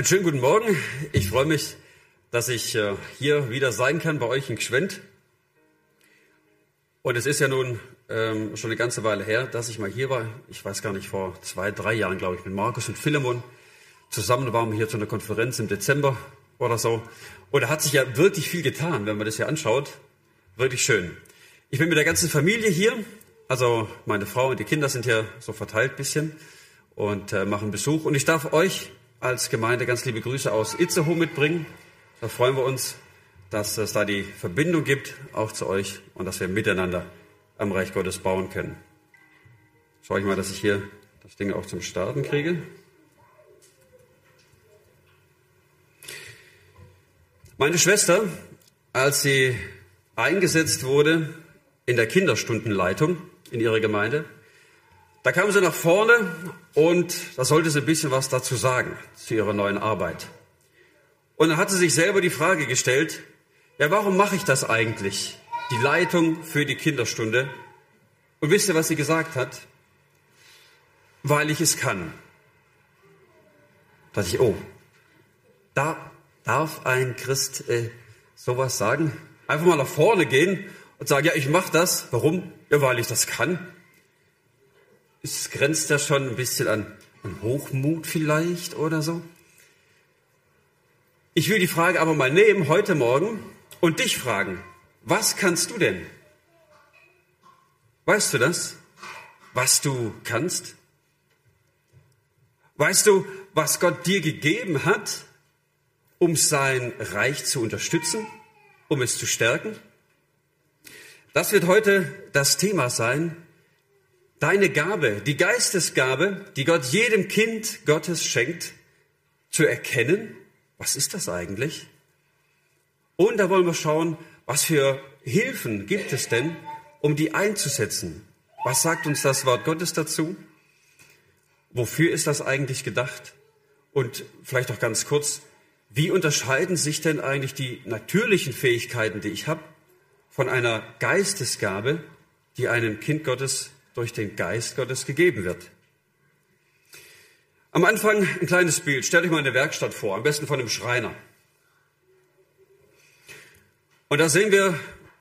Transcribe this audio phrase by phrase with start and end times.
[0.00, 0.78] Einen schönen guten Morgen.
[1.12, 1.76] Ich freue mich,
[2.30, 5.02] dass ich äh, hier wieder sein kann bei euch in Gschwend.
[7.02, 7.78] Und es ist ja nun
[8.08, 10.24] ähm, schon eine ganze Weile her, dass ich mal hier war.
[10.48, 13.42] Ich weiß gar nicht, vor zwei, drei Jahren, glaube ich, mit Markus und Philemon.
[14.08, 16.16] Zusammen waren wir hier zu einer Konferenz im Dezember
[16.58, 17.02] oder so.
[17.50, 19.90] Und da hat sich ja wirklich viel getan, wenn man das hier anschaut.
[20.56, 21.14] Wirklich schön.
[21.68, 22.94] Ich bin mit der ganzen Familie hier.
[23.48, 26.32] Also meine Frau und die Kinder sind hier so verteilt bisschen
[26.94, 28.06] und äh, machen Besuch.
[28.06, 31.66] Und ich darf euch als Gemeinde ganz liebe Grüße aus Itzehoe mitbringen.
[32.22, 32.96] Da freuen wir uns,
[33.50, 37.04] dass es da die Verbindung gibt, auch zu euch, und dass wir miteinander
[37.58, 38.76] am Reich Gottes bauen können.
[40.02, 40.82] Schaue ich mal, dass ich hier
[41.22, 42.62] das Ding auch zum Starten kriege.
[47.58, 48.24] Meine Schwester,
[48.94, 49.54] als sie
[50.16, 51.34] eingesetzt wurde
[51.84, 53.18] in der Kinderstundenleitung
[53.50, 54.24] in ihrer Gemeinde,
[55.22, 56.34] da kam sie nach vorne
[56.74, 60.28] und da sollte sie ein bisschen was dazu sagen, zu ihrer neuen Arbeit.
[61.36, 63.22] Und dann hat sie sich selber die Frage gestellt,
[63.78, 65.38] ja, warum mache ich das eigentlich?
[65.70, 67.48] Die Leitung für die Kinderstunde.
[68.40, 69.60] Und wisst ihr, was sie gesagt hat?
[71.22, 72.12] Weil ich es kann.
[74.12, 74.54] Da dachte ich, oh,
[75.74, 76.10] da
[76.44, 77.90] darf ein Christ äh,
[78.34, 79.16] sowas sagen?
[79.46, 80.64] Einfach mal nach vorne gehen
[80.98, 82.08] und sagen, ja, ich mache das.
[82.10, 82.52] Warum?
[82.70, 83.58] Ja, weil ich das kann
[85.22, 86.86] es grenzt ja schon ein bisschen an,
[87.22, 89.22] an Hochmut vielleicht oder so.
[91.34, 93.42] Ich will die Frage aber mal nehmen heute Morgen
[93.80, 94.62] und dich fragen,
[95.02, 96.06] was kannst du denn?
[98.04, 98.76] Weißt du das?
[99.52, 100.74] Was du kannst?
[102.76, 105.24] Weißt du, was Gott dir gegeben hat,
[106.18, 108.26] um sein Reich zu unterstützen,
[108.88, 109.76] um es zu stärken?
[111.32, 113.36] Das wird heute das Thema sein,
[114.40, 118.72] deine Gabe, die Geistesgabe, die Gott jedem Kind Gottes schenkt,
[119.50, 120.36] zu erkennen,
[120.78, 121.86] was ist das eigentlich?
[123.16, 126.56] Und da wollen wir schauen, was für Hilfen gibt es denn,
[127.00, 128.26] um die einzusetzen?
[128.64, 130.36] Was sagt uns das Wort Gottes dazu?
[131.70, 133.34] Wofür ist das eigentlich gedacht?
[133.92, 135.42] Und vielleicht auch ganz kurz,
[135.90, 139.62] wie unterscheiden sich denn eigentlich die natürlichen Fähigkeiten, die ich habe,
[140.30, 142.02] von einer Geistesgabe,
[142.56, 145.70] die einem Kind Gottes durch den Geist Gottes gegeben wird.
[147.72, 149.04] Am Anfang ein kleines Bild.
[149.04, 151.14] Stellt euch mal eine Werkstatt vor, am besten von einem Schreiner.
[154.08, 154.78] Und da sehen wir,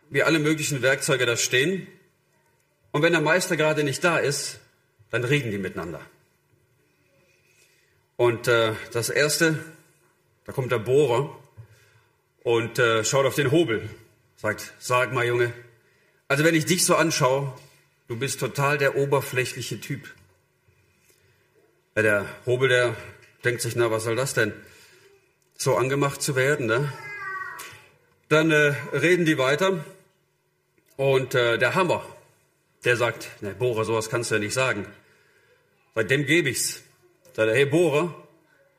[0.09, 1.87] wie alle möglichen Werkzeuge da stehen.
[2.91, 4.59] Und wenn der Meister gerade nicht da ist,
[5.11, 6.01] dann reden die miteinander.
[8.17, 9.63] Und äh, das Erste,
[10.45, 11.37] da kommt der Bohrer
[12.43, 13.87] und äh, schaut auf den Hobel.
[14.35, 15.53] Sagt, sag mal Junge,
[16.27, 17.53] also wenn ich dich so anschaue,
[18.09, 20.09] Du bist total der oberflächliche Typ.
[21.95, 22.95] Ja, der Hobel, der
[23.45, 24.51] denkt sich, na, was soll das denn?
[25.55, 26.91] So angemacht zu werden, ne?
[28.27, 29.85] Dann äh, reden die weiter
[30.97, 32.03] und äh, der Hammer,
[32.83, 34.87] der sagt, ne, Bohrer, sowas kannst du ja nicht sagen.
[35.93, 36.81] Bei dem gebe ich's.
[37.35, 38.27] Sagt er, hey Bohrer,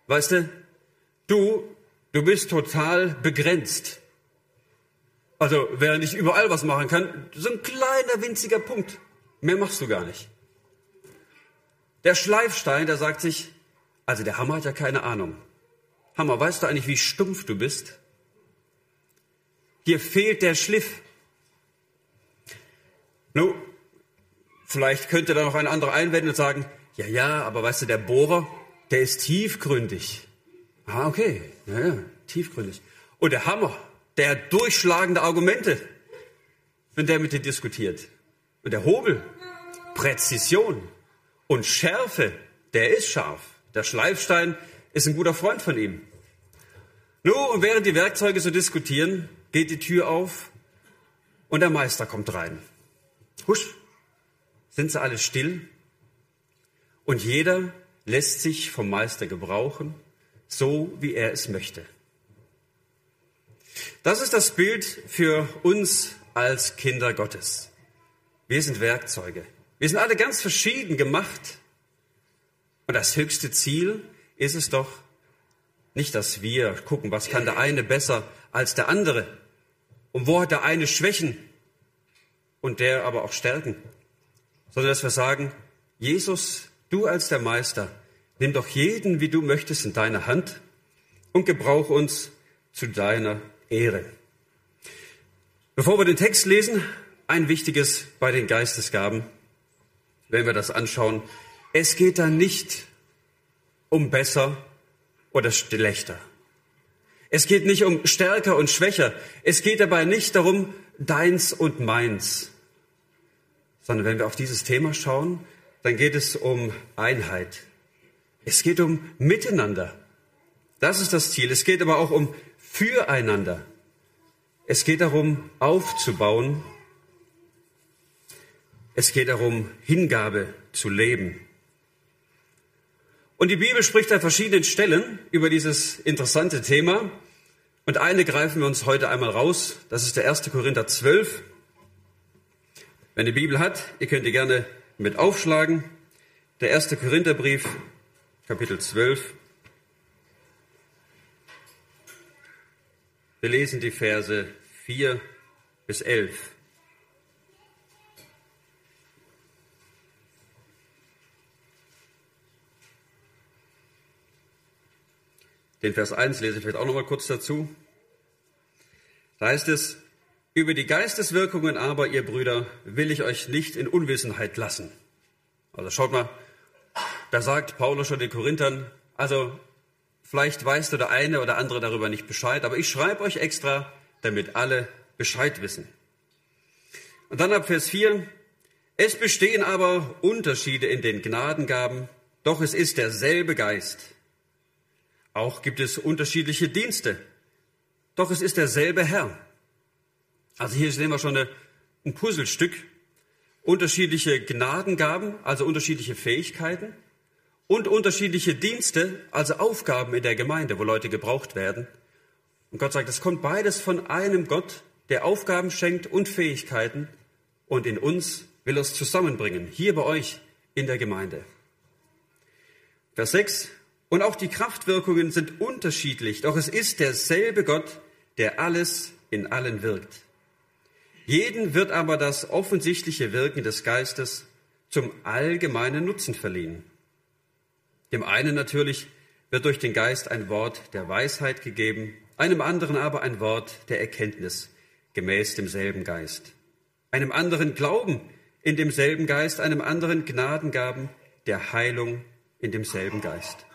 [0.09, 0.49] weißt du,
[1.29, 1.77] du,
[2.11, 4.01] du bist total begrenzt.
[5.39, 8.99] Also, während ich überall was machen kann, so ein kleiner winziger Punkt.
[9.41, 10.29] Mehr machst du gar nicht.
[12.05, 13.51] Der Schleifstein, der sagt sich,
[14.07, 15.37] also der Hammer hat ja keine Ahnung.
[16.17, 17.99] Hammer, weißt du eigentlich, wie stumpf du bist?
[19.87, 21.01] Dir fehlt der Schliff.
[23.35, 23.55] Nun,
[24.67, 26.65] vielleicht könnte da noch ein anderer einwenden und sagen,
[26.97, 28.47] ja, ja, aber weißt du, der Bohrer,
[28.91, 30.27] der ist tiefgründig.
[30.87, 32.83] Ah, okay, ja, ja, tiefgründig.
[33.19, 33.77] Und der Hammer,
[34.17, 35.81] der hat durchschlagende Argumente,
[36.95, 38.09] wenn der mit dir diskutiert.
[38.63, 39.23] Und der Hobel,
[39.95, 40.87] Präzision
[41.47, 42.33] und Schärfe,
[42.75, 43.41] der ist scharf.
[43.75, 44.57] Der Schleifstein
[44.93, 46.03] ist ein guter Freund von ihm.
[47.23, 50.51] Nun, und während die Werkzeuge so diskutieren, geht die Tür auf
[51.49, 52.59] und der Meister kommt rein.
[53.47, 53.75] Husch,
[54.71, 55.69] sind sie alle still?
[57.05, 57.73] Und jeder
[58.05, 59.95] lässt sich vom Meister gebrauchen,
[60.47, 61.85] so wie er es möchte.
[64.03, 67.70] Das ist das Bild für uns als Kinder Gottes.
[68.51, 69.47] Wir sind Werkzeuge.
[69.79, 71.59] Wir sind alle ganz verschieden gemacht.
[72.89, 74.03] Und das höchste Ziel
[74.37, 74.91] ist es doch
[75.95, 79.39] nicht, dass wir gucken, was kann der eine besser als der andere
[80.11, 81.37] und wo hat der eine Schwächen
[82.61, 83.77] und der aber auch Stärken,
[84.71, 85.53] sondern dass wir sagen,
[86.01, 87.89] Jesus, du als der Meister,
[88.41, 90.61] nimm doch jeden, wie du möchtest, in deine Hand
[91.31, 92.33] und gebrauch uns
[92.73, 94.05] zu deiner Ehre.
[95.77, 96.83] Bevor wir den Text lesen,
[97.31, 99.25] ein wichtiges bei den Geistesgaben,
[100.29, 101.23] wenn wir das anschauen.
[101.73, 102.87] Es geht da nicht
[103.89, 104.57] um besser
[105.31, 106.19] oder schlechter.
[107.31, 109.15] Es geht nicht um stärker und schwächer.
[109.45, 112.51] Es geht dabei nicht darum, deins und meins.
[113.81, 115.39] Sondern wenn wir auf dieses Thema schauen,
[115.85, 117.63] dann geht es um Einheit.
[118.45, 119.95] Es geht um Miteinander.
[120.81, 121.53] Das ist das Ziel.
[121.53, 123.65] Es geht aber auch um Füreinander.
[124.67, 126.65] Es geht darum, aufzubauen.
[129.01, 131.41] Es geht darum, Hingabe zu leben.
[133.39, 137.11] Und die Bibel spricht an verschiedenen Stellen über dieses interessante Thema.
[137.87, 139.79] Und eine greifen wir uns heute einmal raus.
[139.89, 140.51] Das ist der 1.
[140.53, 141.43] Korinther 12.
[143.15, 144.67] Wenn ihr Bibel hat, ihr könnt die gerne
[144.99, 145.83] mit aufschlagen.
[146.61, 146.95] Der 1.
[147.01, 147.67] Korintherbrief,
[148.49, 149.33] Kapitel 12.
[153.41, 154.47] Wir lesen die Verse
[154.85, 155.19] 4
[155.87, 156.51] bis 11.
[165.83, 167.69] Den Vers 1 lese ich vielleicht auch noch mal kurz dazu.
[169.39, 169.97] Da heißt es,
[170.53, 174.93] über die Geisteswirkungen aber, ihr Brüder, will ich euch nicht in Unwissenheit lassen.
[175.73, 176.29] Also schaut mal,
[177.31, 179.59] da sagt Paulus schon den Korinthern, also
[180.23, 183.91] vielleicht weißt du der eine oder andere darüber nicht Bescheid, aber ich schreibe euch extra,
[184.21, 185.89] damit alle Bescheid wissen.
[187.31, 188.27] Und dann ab Vers 4,
[188.97, 192.09] es bestehen aber Unterschiede in den Gnadengaben,
[192.43, 194.11] doch es ist derselbe Geist.
[195.33, 197.19] Auch gibt es unterschiedliche Dienste.
[198.17, 199.39] Doch es ist derselbe Herr.
[200.59, 201.49] Also hier sehen wir schon eine,
[202.05, 202.73] ein Puzzlestück.
[203.63, 206.95] Unterschiedliche Gnadengaben, also unterschiedliche Fähigkeiten
[207.67, 211.87] und unterschiedliche Dienste, also Aufgaben in der Gemeinde, wo Leute gebraucht werden.
[212.73, 217.09] Und Gott sagt, es kommt beides von einem Gott, der Aufgaben schenkt und Fähigkeiten
[217.67, 220.41] und in uns will er es zusammenbringen, hier bei euch
[220.75, 221.45] in der Gemeinde.
[223.15, 223.69] Vers 6,
[224.11, 228.01] und auch die Kraftwirkungen sind unterschiedlich, doch es ist derselbe Gott,
[228.37, 230.23] der alles in allen wirkt.
[231.27, 234.47] Jeden wird aber das offensichtliche Wirken des Geistes
[234.89, 236.83] zum allgemeinen Nutzen verliehen.
[238.13, 239.07] Dem einen natürlich
[239.51, 244.01] wird durch den Geist ein Wort der Weisheit gegeben, einem anderen aber ein Wort der
[244.01, 244.71] Erkenntnis
[245.15, 246.53] gemäß demselben Geist.
[247.13, 248.21] Einem anderen Glauben
[248.63, 251.11] in demselben Geist, einem anderen Gnadengaben
[251.47, 252.25] der Heilung
[252.59, 253.67] in demselben Geist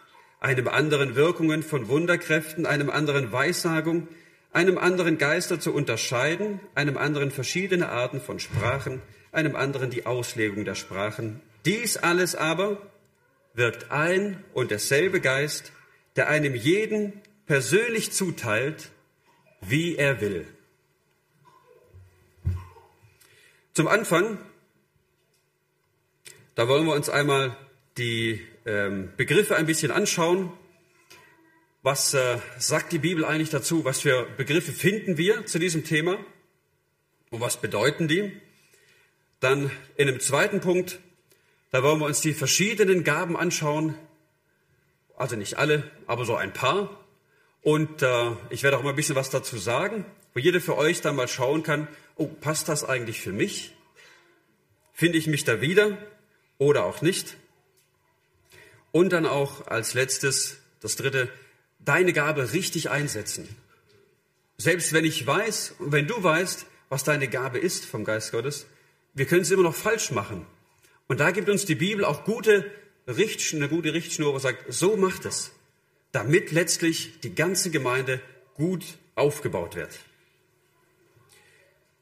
[0.45, 4.07] einem anderen Wirkungen von Wunderkräften, einem anderen Weissagung,
[4.53, 9.01] einem anderen Geister zu unterscheiden, einem anderen verschiedene Arten von Sprachen,
[9.31, 11.41] einem anderen die Auslegung der Sprachen.
[11.65, 12.77] Dies alles aber
[13.55, 15.71] wirkt ein und derselbe Geist,
[16.15, 17.13] der einem jeden
[17.47, 18.91] persönlich zuteilt,
[19.61, 20.45] wie er will.
[23.73, 24.37] Zum Anfang,
[26.53, 27.57] da wollen wir uns einmal
[27.97, 30.51] die Begriffe ein bisschen anschauen.
[31.83, 33.85] Was äh, sagt die Bibel eigentlich dazu?
[33.85, 36.17] Was für Begriffe finden wir zu diesem Thema?
[37.29, 38.31] Und was bedeuten die?
[39.39, 40.99] Dann in einem zweiten Punkt,
[41.69, 43.93] da wollen wir uns die verschiedenen Gaben anschauen.
[45.15, 47.05] Also nicht alle, aber so ein paar.
[47.61, 51.01] Und äh, ich werde auch mal ein bisschen was dazu sagen, wo jeder für euch
[51.01, 53.75] dann mal schauen kann, oh, passt das eigentlich für mich?
[54.91, 55.99] Finde ich mich da wieder
[56.57, 57.37] oder auch nicht?
[58.95, 61.27] Und dann auch als letztes, das dritte,
[61.79, 63.45] deine Gabe richtig einsetzen.
[64.55, 68.67] Selbst wenn ich weiß und wenn du weißt, was deine Gabe ist vom Geist Gottes,
[69.13, 70.45] wir können es immer noch falsch machen.
[71.09, 72.71] Und da gibt uns die Bibel auch gute
[73.05, 75.51] Richtschnur, eine gute Richtschnur, wo sagt, so macht es,
[76.13, 78.21] damit letztlich die ganze Gemeinde
[78.53, 79.91] gut aufgebaut wird.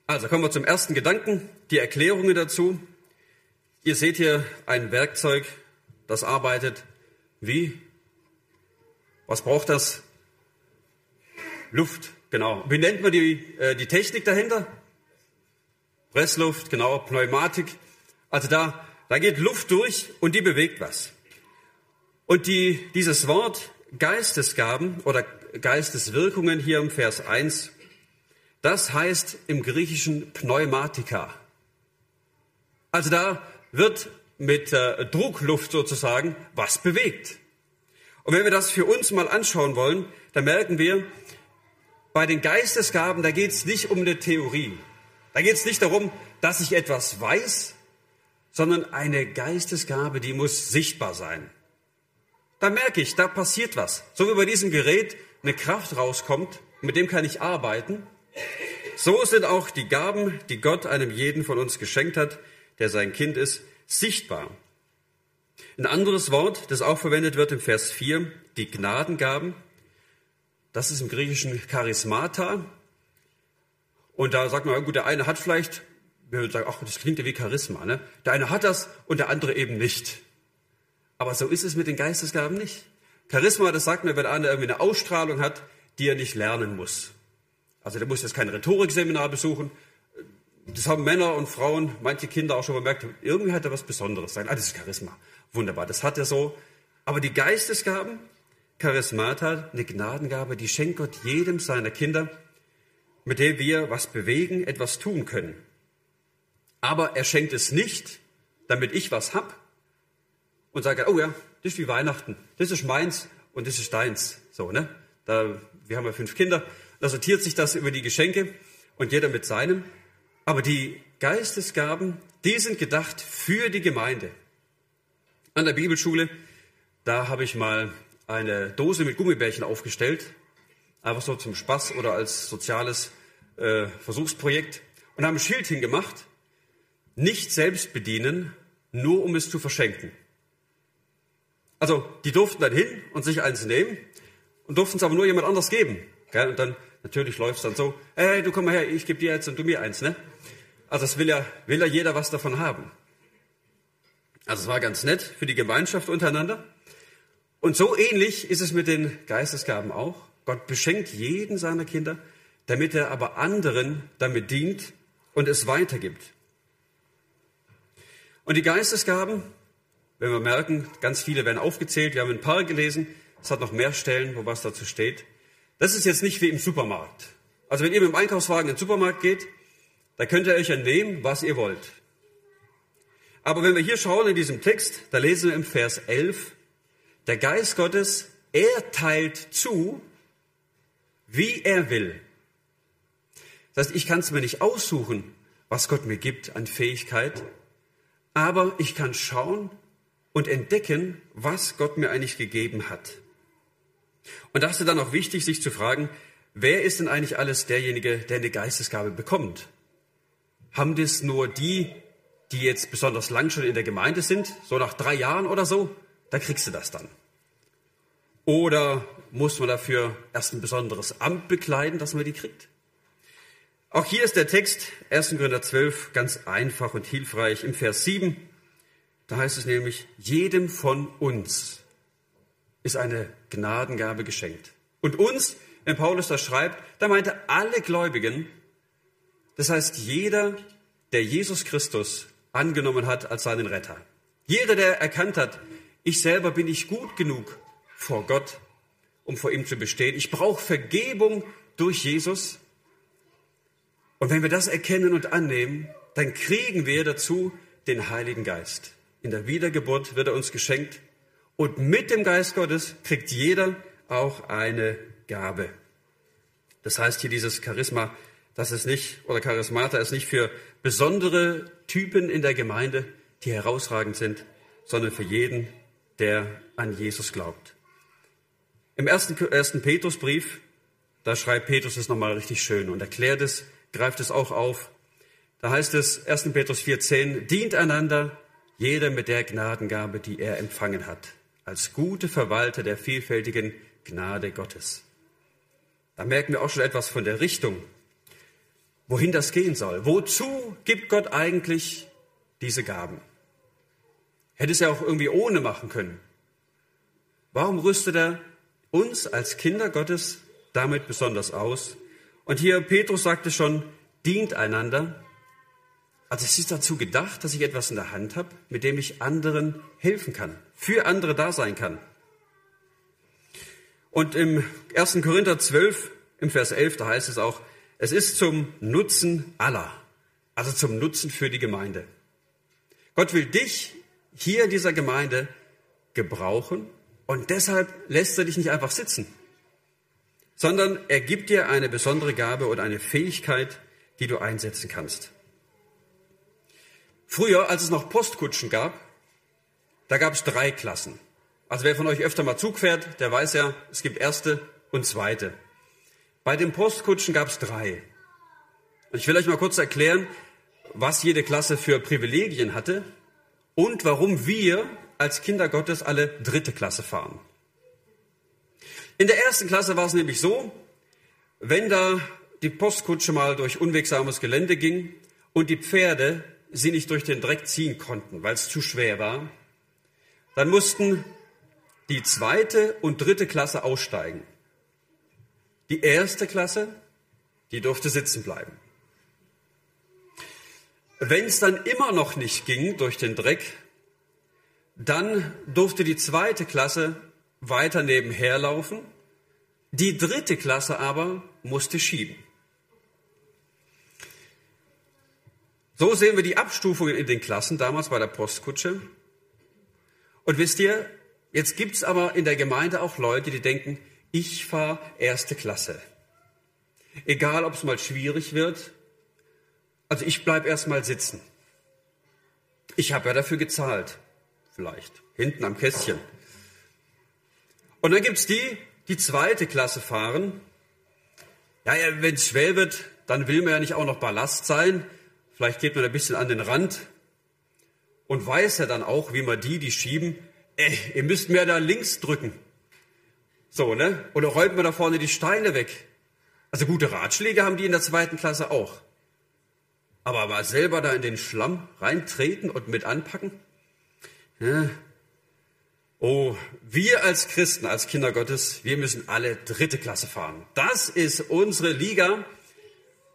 [0.05, 2.79] Also kommen wir zum ersten Gedanken, die Erklärungen dazu.
[3.83, 5.47] Ihr seht hier ein Werkzeug,
[6.13, 6.83] das arbeitet
[7.41, 7.81] wie?
[9.25, 10.03] Was braucht das?
[11.71, 12.63] Luft, genau.
[12.69, 14.67] Wie nennt man die, äh, die Technik dahinter?
[16.11, 17.65] Pressluft, genau, Pneumatik.
[18.29, 21.11] Also da, da geht Luft durch und die bewegt was.
[22.27, 27.71] Und die, dieses Wort Geistesgaben oder Geisteswirkungen hier im Vers 1,
[28.61, 31.33] das heißt im Griechischen Pneumatika.
[32.91, 33.41] Also da
[33.71, 37.37] wird mit äh, Druckluft sozusagen was bewegt.
[38.23, 41.03] Und wenn wir das für uns mal anschauen wollen, dann merken wir,
[42.13, 44.77] bei den Geistesgaben, da geht es nicht um eine Theorie.
[45.33, 46.11] Da geht es nicht darum,
[46.41, 47.73] dass ich etwas weiß,
[48.51, 51.49] sondern eine Geistesgabe, die muss sichtbar sein.
[52.59, 54.03] Da merke ich, da passiert was.
[54.13, 58.05] So wie bei diesem Gerät eine Kraft rauskommt, mit dem kann ich arbeiten.
[58.95, 62.39] So sind auch die Gaben, die Gott einem jeden von uns geschenkt hat,
[62.79, 64.49] der sein Kind ist, sichtbar.
[65.77, 69.55] Ein anderes Wort, das auch verwendet wird im Vers 4, die Gnadengaben,
[70.71, 72.65] das ist im Griechischen Charismata.
[74.15, 75.83] Und da sagt man, gut, der eine hat vielleicht,
[76.29, 77.99] wir würden sagen, ach, das klingt ja wie Charisma, ne?
[78.25, 80.19] Der eine hat das und der andere eben nicht.
[81.19, 82.85] Aber so ist es mit den Geistesgaben nicht.
[83.31, 85.63] Charisma, das sagt man, wenn einer irgendwie eine Ausstrahlung hat,
[85.99, 87.11] die er nicht lernen muss.
[87.83, 89.71] Also der muss jetzt kein Rhetorikseminar besuchen.
[90.67, 94.33] Das haben Männer und Frauen, manche Kinder auch schon bemerkt, irgendwie hat er was Besonderes.
[94.33, 95.17] Sagen, ah, das ist Charisma.
[95.51, 96.57] Wunderbar, das hat er so.
[97.05, 98.19] Aber die Geistesgaben,
[98.79, 102.29] Charismata, eine Gnadengabe, die schenkt Gott jedem seiner Kinder,
[103.25, 105.55] mit der wir was bewegen, etwas tun können.
[106.81, 108.19] Aber er schenkt es nicht,
[108.67, 109.57] damit ich was hab
[110.71, 111.27] und sage, oh ja,
[111.61, 114.39] das ist wie Weihnachten, das ist meins und das ist deins.
[114.51, 114.89] So, ne?
[115.25, 116.65] Da, wir haben ja fünf Kinder,
[116.99, 118.53] da sortiert sich das über die Geschenke
[118.97, 119.83] und jeder mit seinem.
[120.45, 124.31] Aber die Geistesgaben, die sind gedacht für die Gemeinde.
[125.53, 126.29] An der Bibelschule,
[127.03, 127.93] da habe ich mal
[128.27, 130.25] eine Dose mit Gummibärchen aufgestellt,
[131.01, 133.11] einfach so zum Spaß oder als soziales
[133.57, 134.81] äh, Versuchsprojekt
[135.15, 136.25] und haben ein Schild hingemacht,
[137.15, 138.53] nicht selbst bedienen,
[138.91, 140.11] nur um es zu verschenken.
[141.79, 143.97] Also die durften dann hin und sich eins nehmen
[144.67, 145.97] und durften es aber nur jemand anders geben.
[146.31, 146.49] Gell?
[146.49, 149.31] Und dann natürlich läuft es dann so, hey, du komm mal her, ich gebe dir
[149.31, 150.01] jetzt und du mir eins.
[150.01, 150.15] Ne?
[150.93, 152.91] Also das will ja, will ja jeder was davon haben.
[154.45, 156.63] Also es war ganz nett für die Gemeinschaft untereinander.
[157.61, 160.15] Und so ähnlich ist es mit den Geistesgaben auch.
[160.45, 162.19] Gott beschenkt jeden seiner Kinder,
[162.67, 164.93] damit er aber anderen damit dient
[165.33, 166.21] und es weitergibt.
[168.45, 169.41] Und die Geistesgaben,
[170.19, 172.13] wenn wir merken, ganz viele werden aufgezählt.
[172.13, 173.07] Wir haben ein paar gelesen.
[173.41, 175.25] Es hat noch mehr Stellen, wo was dazu steht.
[175.79, 177.29] Das ist jetzt nicht wie im Supermarkt.
[177.67, 179.47] Also wenn ihr mit dem Einkaufswagen in den Supermarkt geht,
[180.17, 181.91] da könnt ihr euch ja nehmen, was ihr wollt.
[183.43, 186.53] Aber wenn wir hier schauen in diesem Text, da lesen wir im Vers 11,
[187.27, 190.01] der Geist Gottes, er teilt zu,
[191.27, 192.19] wie er will.
[193.73, 195.33] Das heißt, ich kann es mir nicht aussuchen,
[195.67, 197.43] was Gott mir gibt an Fähigkeit,
[198.33, 199.69] aber ich kann schauen,
[200.33, 203.13] und entdecken, was Gott mir eigentlich gegeben hat.
[204.51, 206.09] Und da ist es dann auch wichtig, sich zu fragen,
[206.53, 209.67] wer ist denn eigentlich alles derjenige, der eine Geistesgabe bekommt?
[210.73, 211.93] Haben das nur die,
[212.51, 215.95] die jetzt besonders lang schon in der Gemeinde sind, so nach drei Jahren oder so?
[216.29, 217.07] Da kriegst du das dann.
[218.45, 222.67] Oder muss man dafür erst ein besonderes Amt bekleiden, dass man die kriegt?
[223.89, 225.37] Auch hier ist der Text 1.
[225.37, 227.63] Korinther 12 ganz einfach und hilfreich.
[227.63, 228.35] Im Vers 7
[229.27, 231.79] da heißt es nämlich, jedem von uns
[232.83, 234.73] ist eine Gnadengabe geschenkt.
[235.01, 238.47] Und uns, wenn Paulus das schreibt, da meinte alle Gläubigen,
[239.55, 240.57] das heißt jeder,
[241.11, 243.97] der Jesus Christus angenommen hat als seinen Retter.
[244.47, 245.59] Jeder, der erkannt hat,
[246.03, 247.57] ich selber bin nicht gut genug
[247.95, 248.59] vor Gott,
[249.23, 250.15] um vor ihm zu bestehen.
[250.15, 251.43] Ich brauche Vergebung
[251.77, 252.59] durch Jesus.
[254.19, 257.51] Und wenn wir das erkennen und annehmen, dann kriegen wir dazu
[257.87, 258.93] den Heiligen Geist.
[259.21, 260.99] In der Wiedergeburt wird er uns geschenkt.
[261.55, 263.75] Und mit dem Geist Gottes kriegt jeder
[264.07, 265.69] auch eine Gabe.
[266.83, 268.15] Das heißt hier dieses Charisma,
[268.55, 273.05] das ist nicht, oder Charismata ist nicht für besondere Typen in der Gemeinde,
[273.43, 274.45] die herausragend sind,
[274.85, 275.67] sondern für jeden,
[276.19, 277.73] der an Jesus glaubt.
[278.95, 280.59] Im ersten, ersten Petrusbrief,
[281.23, 284.89] da schreibt Petrus es nochmal richtig schön und erklärt es, greift es auch auf.
[285.59, 286.53] Da heißt es, 1.
[286.53, 288.37] Petrus 4,10, dient einander
[288.77, 291.29] jeder mit der Gnadengabe, die er empfangen hat,
[291.65, 295.03] als gute Verwalter der vielfältigen Gnade Gottes.
[296.15, 297.77] Da merken wir auch schon etwas von der Richtung,
[299.07, 300.05] wohin das gehen soll.
[300.05, 302.07] Wozu gibt Gott eigentlich
[302.61, 303.21] diese Gaben?
[304.55, 306.19] Hätte es ja auch irgendwie ohne machen können.
[307.51, 308.39] Warum rüstet er
[308.91, 310.39] uns als Kinder Gottes
[310.73, 311.97] damit besonders aus?
[312.45, 313.83] Und hier, Petrus sagte schon,
[314.25, 315.23] dient einander,
[316.29, 319.21] also es ist dazu gedacht, dass ich etwas in der Hand habe, mit dem ich
[319.21, 321.99] anderen helfen kann, für andere da sein kann.
[324.09, 324.63] Und im
[324.95, 325.21] 1.
[325.21, 327.61] Korinther 12, im Vers 11, da heißt es auch,
[327.97, 329.91] es ist zum Nutzen aller,
[330.55, 332.07] also zum Nutzen für die Gemeinde.
[333.15, 333.93] Gott will dich
[334.35, 335.47] hier in dieser Gemeinde
[336.13, 336.87] gebrauchen
[337.25, 339.27] und deshalb lässt er dich nicht einfach sitzen,
[340.55, 343.79] sondern er gibt dir eine besondere Gabe oder eine Fähigkeit,
[344.19, 345.31] die du einsetzen kannst.
[347.27, 348.93] Früher, als es noch Postkutschen gab,
[350.07, 351.19] da gab es drei Klassen.
[351.69, 354.59] Also wer von euch öfter mal Zug fährt, der weiß ja, es gibt erste
[354.91, 355.53] und zweite.
[356.43, 358.03] Bei den Postkutschen gab es drei.
[359.13, 360.27] Ich will euch mal kurz erklären,
[360.93, 363.03] was jede Klasse für Privilegien hatte
[363.75, 364.85] und warum wir
[365.17, 367.39] als Kinder Gottes alle dritte Klasse fahren.
[369.17, 370.71] In der ersten Klasse war es nämlich so,
[371.61, 372.19] wenn da
[372.61, 375.13] die Postkutsche mal durch unwegsames Gelände ging
[375.53, 379.49] und die Pferde sie nicht durch den Dreck ziehen konnten, weil es zu schwer war,
[380.55, 381.23] dann mussten
[382.09, 384.43] die zweite und dritte Klasse aussteigen.
[385.93, 386.87] Die erste Klasse,
[387.69, 388.71] die durfte sitzen bleiben.
[391.19, 393.61] Wenn es dann immer noch nicht ging durch den Dreck,
[394.95, 397.15] dann durfte die zweite Klasse
[397.61, 399.01] weiter nebenher laufen.
[399.91, 402.37] Die dritte Klasse aber musste schieben.
[405.93, 408.99] So sehen wir die Abstufungen in den Klassen damals bei der Postkutsche.
[410.43, 411.07] Und wisst ihr,
[411.51, 413.99] jetzt gibt's aber in der Gemeinde auch Leute, die denken,
[414.33, 416.01] ich fahre erste Klasse.
[417.25, 418.91] Egal, ob es mal schwierig wird.
[420.09, 421.39] Also ich bleib erst mal sitzen.
[422.95, 424.17] Ich habe ja dafür gezahlt.
[424.75, 425.21] Vielleicht.
[425.35, 426.19] Hinten am Kästchen.
[428.01, 430.59] Und dann gibt's die, die zweite Klasse fahren.
[431.85, 435.05] Ja, ja wenn es schwer wird, dann will man ja nicht auch noch Ballast sein.
[435.55, 437.01] Vielleicht geht man ein bisschen an den Rand
[438.25, 440.35] und weiß ja dann auch, wie man die, die schieben,
[440.75, 442.59] ey, ihr müsst mehr da links drücken.
[443.75, 444.23] So, ne?
[444.35, 446.05] Oder räumt man da vorne die Steine weg.
[446.69, 449.01] Also gute Ratschläge haben die in der zweiten Klasse auch.
[450.23, 453.51] Aber mal selber da in den Schlamm reintreten und mit anpacken?
[454.59, 454.91] Ja.
[456.19, 460.67] Oh, wir als Christen, als Kinder Gottes, wir müssen alle dritte Klasse fahren.
[460.75, 462.45] Das ist unsere Liga.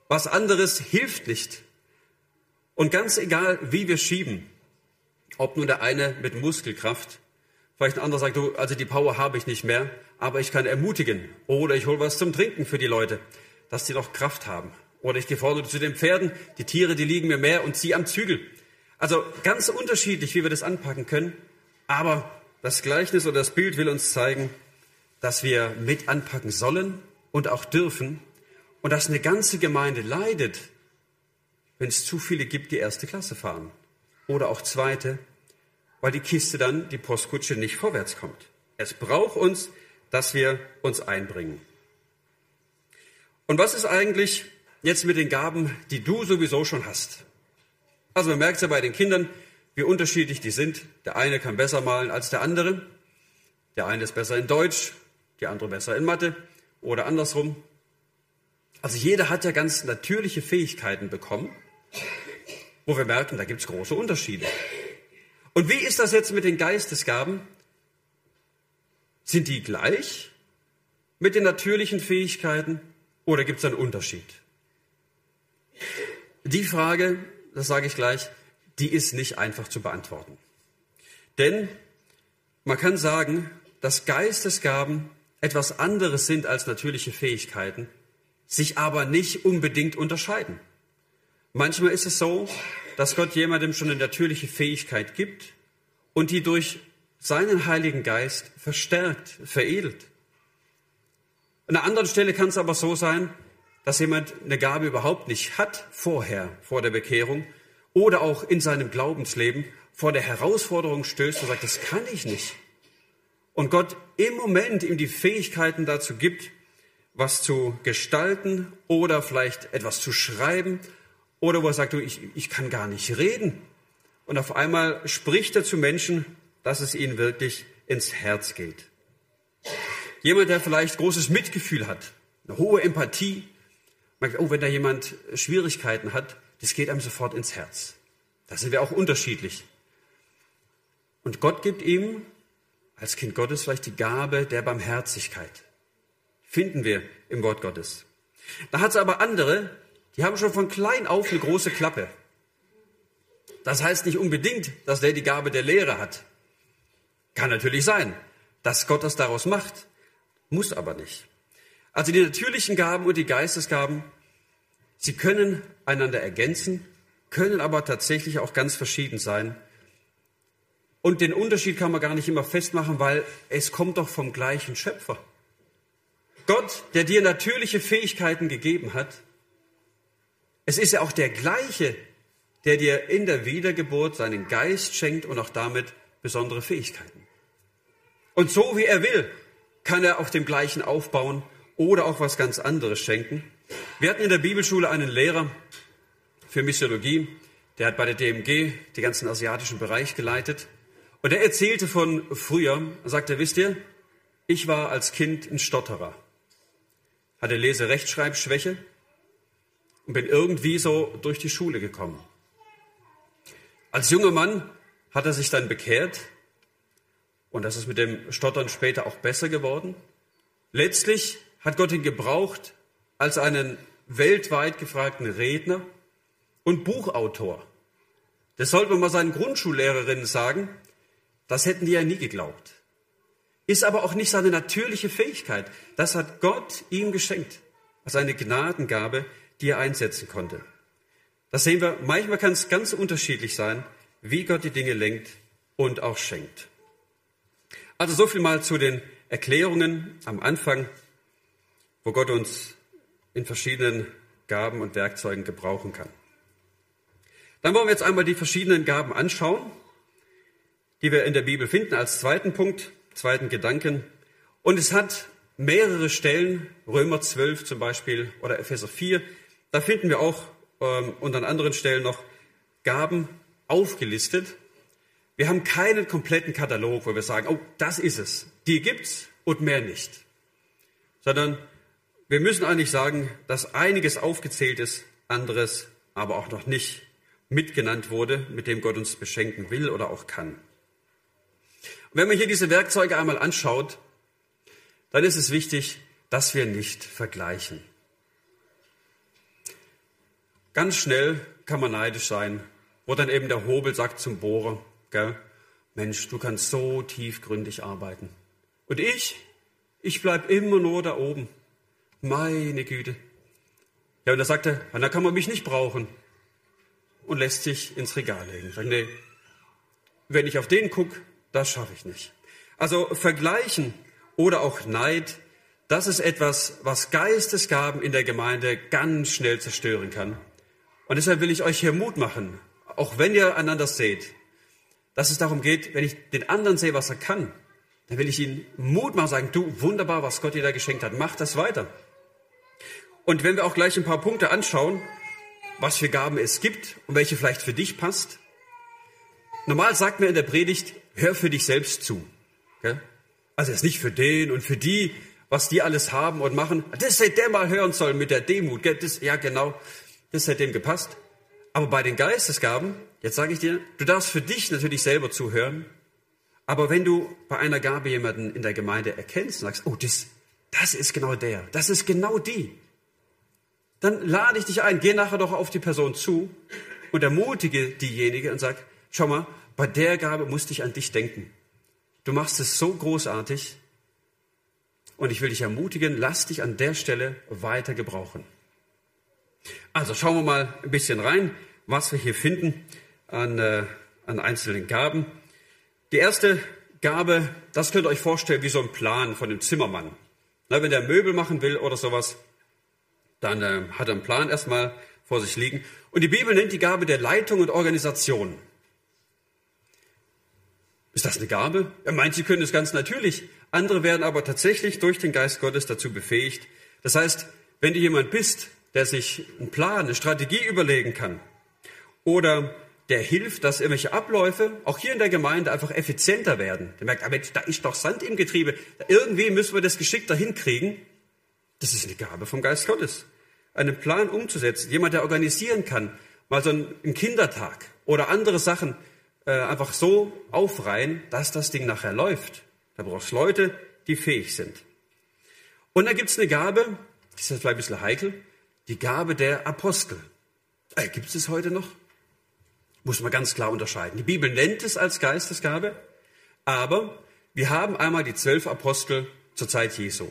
[0.07, 1.65] Was anderes hilft nicht.
[2.77, 4.49] Und ganz egal, wie wir schieben,
[5.37, 7.19] ob nun der eine mit Muskelkraft,
[7.77, 10.67] vielleicht ein anderer sagt, du, also die Power habe ich nicht mehr, aber ich kann
[10.67, 11.29] ermutigen.
[11.47, 13.21] Oder ich hole was zum Trinken für die Leute,
[13.71, 14.73] dass die noch Kraft haben.
[15.01, 18.07] Oder ich vorne zu den Pferden, die Tiere, die liegen mir mehr und zieh am
[18.07, 18.41] Zügel.
[18.99, 21.33] Also ganz unterschiedlich, wie wir das anpacken können.
[21.87, 22.29] Aber
[22.63, 24.51] das Gleichnis oder das Bild will uns zeigen,
[25.21, 26.99] dass wir mit anpacken sollen
[27.31, 28.21] und auch dürfen
[28.83, 30.59] und dass eine ganze Gemeinde leidet,
[31.79, 33.71] wenn es zu viele gibt, die erste Klasse fahren.
[34.27, 35.19] Oder auch zweite,
[36.01, 38.47] weil die Kiste dann, die Postkutsche, nicht vorwärts kommt.
[38.77, 39.71] Es braucht uns,
[40.11, 41.61] dass wir uns einbringen.
[43.47, 44.45] Und was ist eigentlich
[44.83, 47.25] jetzt mit den Gaben, die du sowieso schon hast?
[48.15, 49.29] Also man merkt ja bei den Kindern,
[49.75, 50.83] wie unterschiedlich die sind.
[51.05, 52.83] Der eine kann besser malen als der andere.
[53.77, 54.93] Der eine ist besser in Deutsch,
[55.41, 56.37] die andere besser in Mathe
[56.81, 57.57] oder andersrum.
[58.83, 61.51] Also jeder hat ja ganz natürliche Fähigkeiten bekommen
[62.89, 64.47] wo wir merken, da gibt es große Unterschiede.
[65.53, 67.43] Und wie ist das jetzt mit den Geistesgaben?
[69.31, 70.31] Sind die gleich
[71.19, 72.81] mit den natürlichen Fähigkeiten
[73.27, 74.25] oder gibt es einen Unterschied?
[76.45, 77.19] Die Frage,
[77.55, 78.31] das sage ich gleich,
[78.79, 80.39] die ist nicht einfach zu beantworten.
[81.37, 81.69] Denn
[82.65, 83.51] man kann sagen,
[83.83, 85.11] dass Geistesgaben
[85.43, 87.87] etwas anderes sind als natürliche Fähigkeiten,
[88.47, 90.59] sich aber nicht unbedingt unterscheiden.
[91.53, 92.49] Manchmal ist es so,
[92.97, 95.53] dass Gott jemandem schon eine natürliche Fähigkeit gibt
[96.15, 96.79] und die durch
[97.19, 100.07] seinen Heiligen Geist verstärkt, veredelt.
[101.67, 103.31] An einer anderen Stelle kann es aber so sein,
[103.85, 107.47] dass jemand eine Gabe überhaupt nicht hat vorher, vor der Bekehrung
[107.93, 112.55] oder auch in seinem Glaubensleben vor der Herausforderung stößt und sagt, das kann ich nicht.
[113.55, 116.51] Und Gott im Moment ihm die Fähigkeiten dazu gibt,
[117.15, 120.79] was zu gestalten oder vielleicht etwas zu schreiben
[121.41, 123.61] oder wo er sagt, du, ich, ich kann gar nicht reden.
[124.27, 126.25] Und auf einmal spricht er zu Menschen,
[126.69, 128.85] dass es ihnen wirklich ins Herz geht.
[130.21, 132.13] Jemand, der vielleicht großes Mitgefühl hat,
[132.47, 133.49] eine hohe Empathie,
[134.21, 137.95] merkt, oh, wenn da jemand Schwierigkeiten hat, das geht einem sofort ins Herz.
[138.49, 139.65] Da sind wir auch unterschiedlich.
[141.25, 142.21] Und Gott gibt ihm
[142.97, 145.65] als Kind Gottes vielleicht die Gabe der Barmherzigkeit.
[146.43, 148.05] Finden wir im Wort Gottes.
[148.73, 149.71] Da hat es aber andere,
[150.19, 152.09] die haben schon von klein auf eine große Klappe.
[153.65, 156.25] Das heißt nicht unbedingt, dass der die Gabe der Lehre hat.
[157.39, 158.15] Kann natürlich sein,
[158.65, 159.87] dass Gott das daraus macht,
[160.51, 161.29] muss aber nicht.
[161.93, 164.03] Also die natürlichen Gaben und die Geistesgaben,
[164.97, 166.85] sie können einander ergänzen,
[167.31, 169.55] können aber tatsächlich auch ganz verschieden sein.
[171.01, 174.75] Und den Unterschied kann man gar nicht immer festmachen, weil es kommt doch vom gleichen
[174.75, 175.17] Schöpfer.
[176.49, 179.15] Gott, der dir natürliche Fähigkeiten gegeben hat,
[180.67, 181.95] es ist ja auch der gleiche,
[182.65, 187.28] der dir in der Wiedergeburt seinen Geist schenkt und auch damit besondere Fähigkeiten.
[188.39, 189.29] Und so wie er will,
[189.83, 191.43] kann er auf dem gleichen aufbauen
[191.77, 193.43] oder auch was ganz anderes schenken.
[193.99, 195.51] Wir hatten in der Bibelschule einen Lehrer
[196.49, 197.27] für Missiologie,
[197.79, 200.69] der hat bei der DMG den ganzen asiatischen Bereich geleitet.
[201.21, 203.77] Und er erzählte von früher, er sagte, wisst ihr,
[204.47, 206.15] ich war als Kind ein Stotterer,
[207.41, 208.77] hatte Lese-Rechtschreibschwäche
[210.07, 212.23] und bin irgendwie so durch die Schule gekommen.
[213.91, 214.71] Als junger Mann
[215.11, 216.21] hat er sich dann bekehrt
[217.51, 219.95] und das ist mit dem Stottern später auch besser geworden.
[220.73, 222.75] Letztlich hat Gott ihn gebraucht
[223.17, 225.81] als einen weltweit gefragten Redner
[226.65, 227.67] und Buchautor.
[228.57, 230.69] Das sollte man mal seinen Grundschullehrerinnen sagen.
[231.47, 232.73] Das hätten die ja nie geglaubt.
[233.67, 235.71] Ist aber auch nicht seine natürliche Fähigkeit.
[235.97, 237.61] Das hat Gott ihm geschenkt.
[238.05, 239.27] Als eine Gnadengabe,
[239.61, 240.61] die er einsetzen konnte.
[241.51, 243.85] Das sehen wir, manchmal kann es ganz unterschiedlich sein,
[244.23, 245.31] wie Gott die Dinge lenkt
[245.77, 246.68] und auch schenkt.
[248.01, 250.89] Also so viel mal zu den Erklärungen am Anfang,
[252.05, 252.77] wo Gott uns
[253.35, 254.07] in verschiedenen
[254.47, 256.09] Gaben und Werkzeugen gebrauchen kann.
[257.61, 259.69] Dann wollen wir jetzt einmal die verschiedenen Gaben anschauen,
[261.03, 264.05] die wir in der Bibel finden als zweiten Punkt, zweiten Gedanken.
[264.63, 269.21] Und es hat mehrere Stellen, Römer 12 zum Beispiel oder Epheser 4,
[269.73, 270.45] da finden wir auch
[270.81, 272.23] ähm, und an anderen Stellen noch
[272.85, 273.29] Gaben
[273.67, 274.55] aufgelistet.
[275.39, 278.49] Wir haben keinen kompletten Katalog, wo wir sagen, oh, das ist es.
[278.67, 280.11] Die gibt's und mehr nicht.
[281.21, 281.57] Sondern
[282.27, 287.03] wir müssen eigentlich sagen, dass einiges aufgezählt ist, anderes aber auch noch nicht
[287.51, 290.55] mitgenannt wurde, mit dem Gott uns beschenken will oder auch kann.
[290.55, 293.99] Und wenn man hier diese Werkzeuge einmal anschaut,
[295.11, 297.81] dann ist es wichtig, dass wir nicht vergleichen.
[300.73, 302.61] Ganz schnell kann man neidisch sein,
[303.07, 305.37] wo dann eben der Hobel sagt zum Bohrer, gell,
[305.95, 308.31] Mensch, du kannst so tiefgründig arbeiten.
[308.87, 309.37] Und ich,
[310.01, 311.49] ich bleib immer nur da oben.
[312.21, 313.17] Meine Güte.
[314.25, 316.07] Ja, und da sagt er, da kann man mich nicht brauchen.
[317.27, 318.73] Und lässt sich ins Regal legen.
[318.73, 319.07] Sagt, nee,
[320.29, 321.21] wenn ich auf den gucke,
[321.53, 322.33] das schaffe ich nicht.
[322.77, 323.93] Also vergleichen
[324.37, 325.39] oder auch Neid,
[325.89, 330.39] das ist etwas, was Geistesgaben in der Gemeinde ganz schnell zerstören kann.
[331.07, 332.61] Und deshalb will ich euch hier Mut machen,
[332.97, 334.33] auch wenn ihr einander seht,
[335.19, 337.53] dass es darum geht, wenn ich den anderen sehe, was er kann,
[338.07, 341.13] dann will ich ihm Mut machen, sagen, du, wunderbar, was Gott dir da geschenkt hat,
[341.13, 341.93] mach das weiter.
[343.25, 345.03] Und wenn wir auch gleich ein paar Punkte anschauen,
[345.81, 348.39] was für Gaben es gibt und welche vielleicht für dich passt.
[349.67, 352.25] Normal sagt mir in der Predigt, hör für dich selbst zu.
[353.57, 355.17] Also es ist nicht für den und für die,
[355.49, 356.85] was die alles haben und machen.
[356.97, 358.87] Das hätte der mal hören sollen mit der Demut.
[359.03, 359.75] Das, ja, genau.
[360.31, 361.17] Das hätte dem gepasst.
[361.79, 365.87] Aber bei den Geistesgaben, jetzt sage ich dir, du darfst für dich natürlich selber zuhören.
[366.67, 370.27] Aber wenn du bei einer Gabe jemanden in der Gemeinde erkennst und sagst, oh, das,
[370.73, 372.77] das ist genau der, das ist genau die,
[374.01, 376.51] dann lade ich dich ein, geh nachher doch auf die Person zu
[377.13, 381.49] und ermutige diejenige und sag, schau mal, bei der Gabe musste ich an dich denken.
[382.25, 383.77] Du machst es so großartig
[385.17, 388.43] und ich will dich ermutigen, lass dich an der Stelle weiter gebrauchen.
[389.93, 391.55] Also schauen wir mal ein bisschen rein,
[391.89, 392.85] was wir hier finden
[393.27, 393.85] an, äh,
[394.27, 395.27] an einzelnen Gaben.
[396.13, 396.61] Die erste
[397.01, 400.15] Gabe, das könnt ihr euch vorstellen wie so ein Plan von dem Zimmermann.
[400.69, 402.37] Na, wenn der Möbel machen will oder sowas,
[403.41, 405.83] dann äh, hat er einen Plan erstmal vor sich liegen.
[406.11, 408.55] Und die Bibel nennt die Gabe der Leitung und Organisation.
[411.15, 411.91] Ist das eine Gabe?
[412.05, 413.45] Er meint, sie können es ganz natürlich.
[413.71, 416.67] Andere werden aber tatsächlich durch den Geist Gottes dazu befähigt.
[417.03, 417.47] Das heißt,
[417.81, 421.41] wenn du jemand bist, der sich einen Plan, eine Strategie überlegen kann
[422.29, 422.75] oder
[423.09, 426.93] der hilft, dass irgendwelche Abläufe auch hier in der Gemeinde einfach effizienter werden.
[427.01, 428.75] Der merkt, aber da ist doch Sand im Getriebe.
[429.09, 430.97] Irgendwie müssen wir das geschickter hinkriegen.
[431.79, 433.25] Das ist eine Gabe vom Geist Gottes.
[433.73, 434.91] Einen Plan umzusetzen.
[434.91, 436.19] Jemand, der organisieren kann.
[436.51, 438.95] Mal so einen Kindertag oder andere Sachen
[439.47, 442.63] äh, einfach so aufreihen, dass das Ding nachher läuft.
[442.99, 443.73] Da brauchst Leute,
[444.07, 444.77] die fähig sind.
[445.95, 446.85] Und da gibt es eine Gabe,
[447.39, 448.35] die ist vielleicht ein bisschen heikel,
[448.89, 450.19] die Gabe der Apostel.
[450.95, 451.89] Äh, Gibt es es heute noch?
[453.09, 454.19] Muss man ganz klar unterscheiden.
[454.19, 455.97] Die Bibel nennt es als Geistesgabe,
[456.67, 457.19] aber
[457.55, 460.31] wir haben einmal die zwölf Apostel zur Zeit Jesu.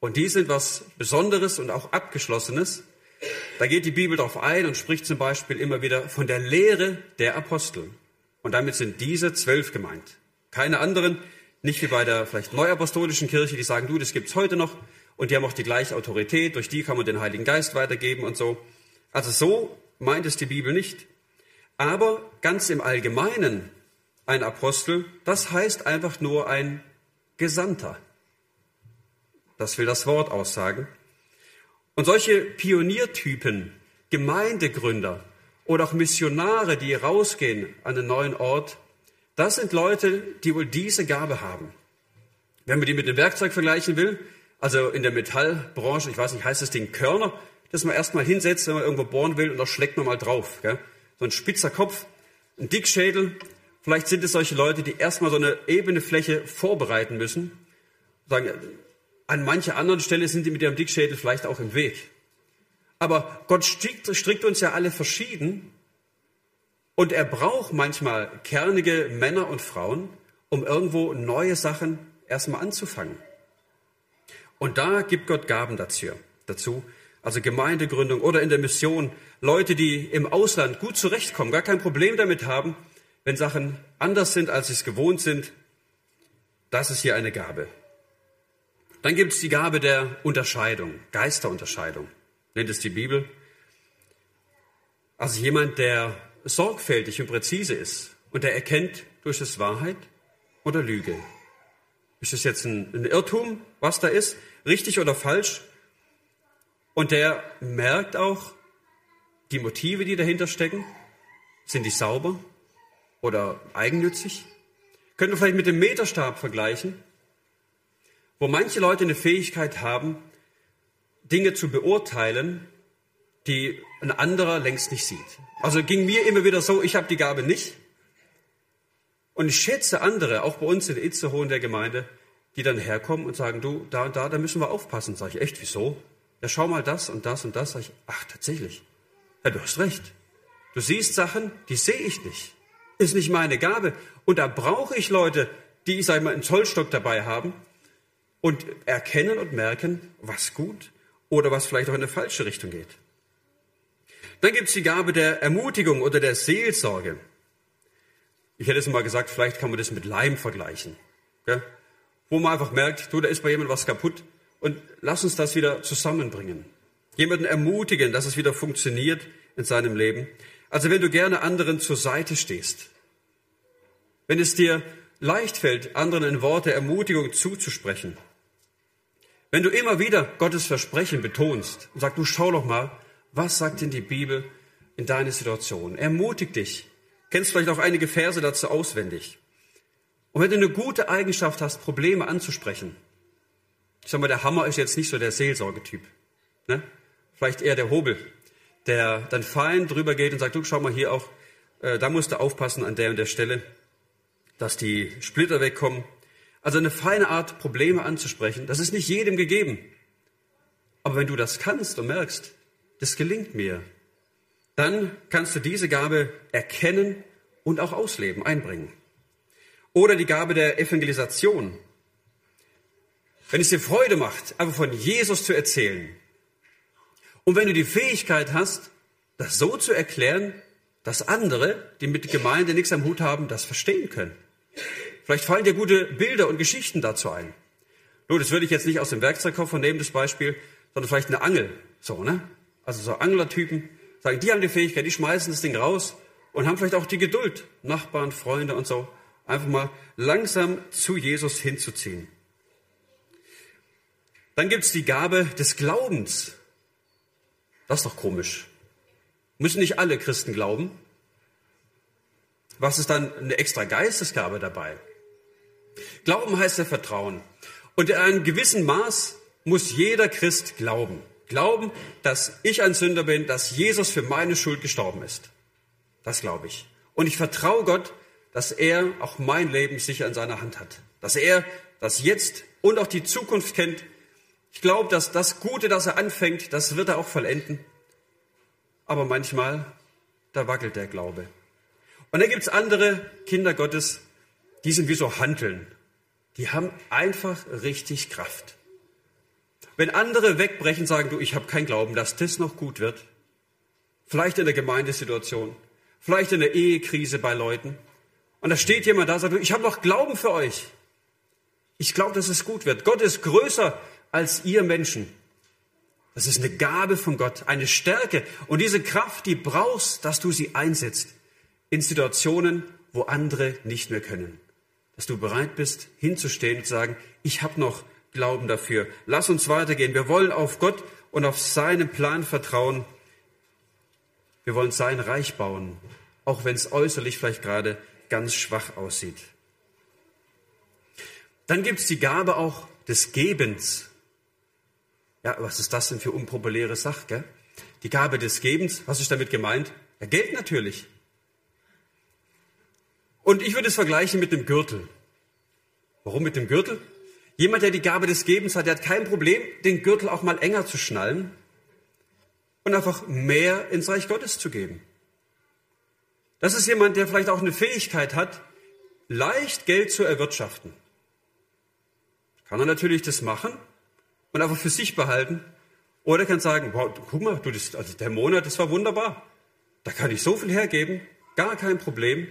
[0.00, 2.84] Und die sind was Besonderes und auch Abgeschlossenes.
[3.58, 6.98] Da geht die Bibel darauf ein und spricht zum Beispiel immer wieder von der Lehre
[7.18, 7.88] der Apostel.
[8.42, 10.18] Und damit sind diese zwölf gemeint.
[10.50, 11.16] Keine anderen,
[11.62, 14.76] nicht wie bei der vielleicht neuapostolischen Kirche, die sagen, du, das gibt's heute noch,
[15.16, 18.24] und die haben auch die gleiche Autorität, durch die kann man den Heiligen Geist weitergeben
[18.24, 18.58] und so.
[19.10, 21.06] Also so meint es die Bibel nicht.
[21.84, 23.68] Aber ganz im Allgemeinen
[24.24, 26.82] ein Apostel, das heißt einfach nur ein
[27.36, 27.98] Gesandter.
[29.58, 30.88] Das will das Wort aussagen.
[31.94, 33.70] Und solche Pioniertypen,
[34.08, 35.22] Gemeindegründer
[35.66, 38.78] oder auch Missionare, die rausgehen an einen neuen Ort,
[39.36, 41.74] Das sind Leute, die wohl diese Gabe haben.
[42.66, 44.18] Wenn man die mit dem Werkzeug vergleichen will,
[44.58, 47.32] also in der Metallbranche, ich weiß nicht, heißt das Ding Körner,
[47.72, 50.60] das man erstmal hinsetzt, wenn man irgendwo bohren will, und da schlägt man mal drauf.
[50.62, 50.78] Gell?
[51.18, 52.06] So ein spitzer Kopf,
[52.58, 53.36] ein Dickschädel.
[53.82, 57.52] Vielleicht sind es solche Leute, die erstmal so eine ebene Fläche vorbereiten müssen.
[58.26, 58.50] Sagen,
[59.26, 62.10] an mancher anderen Stelle sind die mit ihrem Dickschädel vielleicht auch im Weg.
[62.98, 65.72] Aber Gott strickt, strickt uns ja alle verschieden.
[66.94, 70.08] Und er braucht manchmal kernige Männer und Frauen,
[70.48, 71.98] um irgendwo neue Sachen
[72.28, 73.16] erstmal anzufangen.
[74.58, 76.06] Und da gibt Gott Gaben dazu.
[76.46, 76.84] dazu.
[77.24, 79.10] Also Gemeindegründung oder in der Mission.
[79.40, 82.76] Leute, die im Ausland gut zurechtkommen, gar kein Problem damit haben,
[83.24, 85.52] wenn Sachen anders sind, als sie es gewohnt sind.
[86.70, 87.66] Das ist hier eine Gabe.
[89.00, 92.08] Dann gibt es die Gabe der Unterscheidung, Geisterunterscheidung,
[92.54, 93.24] nennt es die Bibel.
[95.16, 99.96] Also jemand, der sorgfältig und präzise ist und der erkennt durch das Wahrheit
[100.62, 101.16] oder Lüge.
[102.20, 105.62] Ist es jetzt ein Irrtum, was da ist, richtig oder falsch?
[106.94, 108.52] Und der merkt auch
[109.50, 110.84] die Motive, die dahinter stecken.
[111.66, 112.38] Sind die sauber
[113.20, 114.44] oder eigennützig?
[115.16, 117.02] Können wir vielleicht mit dem Meterstab vergleichen,
[118.38, 120.16] wo manche Leute eine Fähigkeit haben,
[121.24, 122.68] Dinge zu beurteilen,
[123.46, 125.18] die ein anderer längst nicht sieht.
[125.62, 127.74] Also ging mir immer wieder so, ich habe die Gabe nicht.
[129.34, 132.08] Und ich schätze andere, auch bei uns in Itzehoe in der Gemeinde,
[132.56, 135.16] die dann herkommen und sagen, du, da und da, da müssen wir aufpassen.
[135.16, 135.96] Sag ich, echt, wieso?
[136.44, 137.72] Ja, schau mal das und das und das.
[137.72, 138.82] Sag ich, ach, tatsächlich.
[139.44, 140.12] Ja, du hast recht.
[140.74, 142.52] Du siehst Sachen, die sehe ich nicht.
[142.98, 143.94] Ist nicht meine Gabe.
[144.26, 145.48] Und da brauche ich Leute,
[145.86, 147.54] die, ich sage mal, einen Zollstock dabei haben
[148.42, 150.92] und erkennen und merken, was gut
[151.30, 152.98] oder was vielleicht auch in eine falsche Richtung geht.
[154.42, 157.18] Dann gibt es die Gabe der Ermutigung oder der Seelsorge.
[158.58, 160.98] Ich hätte es mal gesagt, vielleicht kann man das mit Leim vergleichen.
[161.46, 161.62] Ja?
[162.28, 164.22] Wo man einfach merkt, du, da ist bei jemandem was kaputt
[164.64, 166.64] und lass uns das wieder zusammenbringen.
[167.16, 169.20] Jemanden ermutigen, dass es wieder funktioniert
[169.56, 170.26] in seinem Leben.
[170.70, 172.88] Also wenn du gerne anderen zur Seite stehst,
[174.26, 174.82] wenn es dir
[175.20, 178.16] leicht fällt, anderen in Worte Ermutigung zuzusprechen,
[179.50, 182.90] wenn du immer wieder Gottes Versprechen betonst und sagst, du schau doch mal,
[183.32, 184.44] was sagt denn die Bibel
[184.96, 185.98] in deine Situation?
[185.98, 186.86] Ermutig dich.
[187.30, 189.36] Kennst vielleicht auch einige Verse dazu auswendig.
[190.32, 192.96] Und wenn du eine gute Eigenschaft hast, Probleme anzusprechen,
[194.04, 196.02] ich sag mal, der Hammer ist jetzt nicht so der Seelsorgetyp.
[196.66, 196.82] Ne?
[197.34, 198.16] Vielleicht eher der Hobel,
[198.86, 201.28] der dann fein drüber geht und sagt, du schau mal hier auch,
[201.80, 203.62] äh, da musst du aufpassen an der und der Stelle,
[204.58, 206.04] dass die Splitter wegkommen.
[206.62, 209.78] Also eine feine Art, Probleme anzusprechen, das ist nicht jedem gegeben.
[211.02, 212.52] Aber wenn du das kannst und merkst,
[213.00, 213.82] das gelingt mir,
[214.76, 217.22] dann kannst du diese Gabe erkennen
[217.62, 218.92] und auch ausleben, einbringen.
[219.92, 221.78] Oder die Gabe der Evangelisation.
[223.50, 226.08] Wenn es dir Freude macht, einfach von Jesus zu erzählen.
[227.44, 228.90] Und wenn du die Fähigkeit hast,
[229.36, 230.54] das so zu erklären,
[231.02, 234.34] dass andere, die mit Gemeinde nichts am Hut haben, das verstehen können.
[235.24, 237.52] Vielleicht fallen dir gute Bilder und Geschichten dazu ein.
[238.28, 240.56] Nur, das würde ich jetzt nicht aus dem Werkzeugkoffer nehmen, das Beispiel,
[240.94, 241.70] sondern vielleicht eine Angel.
[242.00, 242.40] So, ne?
[242.84, 243.88] Also so Anglertypen,
[244.20, 246.16] sagen, die haben die Fähigkeit, die schmeißen das Ding raus
[246.52, 249.08] und haben vielleicht auch die Geduld, Nachbarn, Freunde und so,
[249.46, 252.28] einfach mal langsam zu Jesus hinzuziehen.
[254.54, 256.52] Dann gibt's die Gabe des Glaubens.
[257.88, 258.66] Das ist doch komisch.
[259.58, 260.90] Müssen nicht alle Christen glauben?
[262.78, 264.96] Was ist dann eine extra Geistesgabe dabei?
[266.24, 267.40] Glauben heißt ja Vertrauen.
[267.94, 271.22] Und in einem gewissen Maß muss jeder Christ glauben.
[271.46, 275.50] Glauben, dass ich ein Sünder bin, dass Jesus für meine Schuld gestorben ist.
[276.22, 276.86] Das glaube ich.
[277.14, 278.12] Und ich vertraue Gott,
[278.52, 280.98] dass er auch mein Leben sicher in seiner Hand hat.
[281.20, 281.64] Dass er
[282.00, 284.04] das Jetzt und auch die Zukunft kennt.
[284.74, 287.78] Ich glaube, dass das Gute, das er anfängt, das wird er auch vollenden.
[289.06, 289.86] Aber manchmal,
[290.52, 291.46] da wackelt der Glaube.
[292.32, 294.20] Und dann gibt's andere Kinder Gottes,
[294.84, 295.86] die sind wie so Hanteln.
[296.56, 298.74] Die haben einfach richtig Kraft.
[299.96, 303.24] Wenn andere wegbrechen, sagen du, ich habe keinen Glauben, dass das noch gut wird.
[304.26, 305.76] Vielleicht in der Gemeindesituation,
[306.20, 307.96] vielleicht in der Ehekrise bei Leuten.
[308.60, 310.88] Und da steht jemand da, sagt du, ich habe noch Glauben für euch.
[311.96, 313.04] Ich glaube, dass es gut wird.
[313.04, 313.98] Gott ist größer
[314.34, 315.32] als ihr Menschen.
[316.34, 318.42] Das ist eine Gabe von Gott, eine Stärke.
[318.66, 321.28] Und diese Kraft, die brauchst, dass du sie einsetzt
[321.88, 324.58] in Situationen, wo andere nicht mehr können.
[325.14, 329.06] Dass du bereit bist, hinzustehen und zu sagen, ich habe noch Glauben dafür.
[329.26, 330.14] Lass uns weitergehen.
[330.14, 333.04] Wir wollen auf Gott und auf seinen Plan vertrauen.
[334.64, 335.96] Wir wollen sein Reich bauen,
[336.44, 337.96] auch wenn es äußerlich vielleicht gerade
[338.30, 339.36] ganz schwach aussieht.
[341.68, 344.10] Dann gibt es die Gabe auch des Gebens.
[345.44, 347.26] Ja, was ist das denn für unpopuläre Sache?
[347.28, 347.44] Gell?
[348.02, 349.92] Die Gabe des Gebens, was ist damit gemeint?
[350.18, 351.06] Ja, Geld natürlich.
[353.42, 355.06] Und ich würde es vergleichen mit dem Gürtel.
[356.24, 356.98] Warum mit dem Gürtel?
[357.58, 360.58] Jemand, der die Gabe des Gebens hat, der hat kein Problem, den Gürtel auch mal
[360.58, 361.50] enger zu schnallen
[362.84, 365.02] und einfach mehr ins Reich Gottes zu geben.
[366.58, 368.62] Das ist jemand, der vielleicht auch eine Fähigkeit hat,
[369.28, 370.94] leicht Geld zu erwirtschaften.
[372.66, 373.76] Kann er natürlich das machen
[374.54, 375.62] und einfach für sich behalten.
[376.22, 379.42] Oder kann sagen, wow, guck mal, du, das, also der Monat, das war wunderbar.
[380.04, 381.20] Da kann ich so viel hergeben,
[381.56, 382.46] gar kein Problem.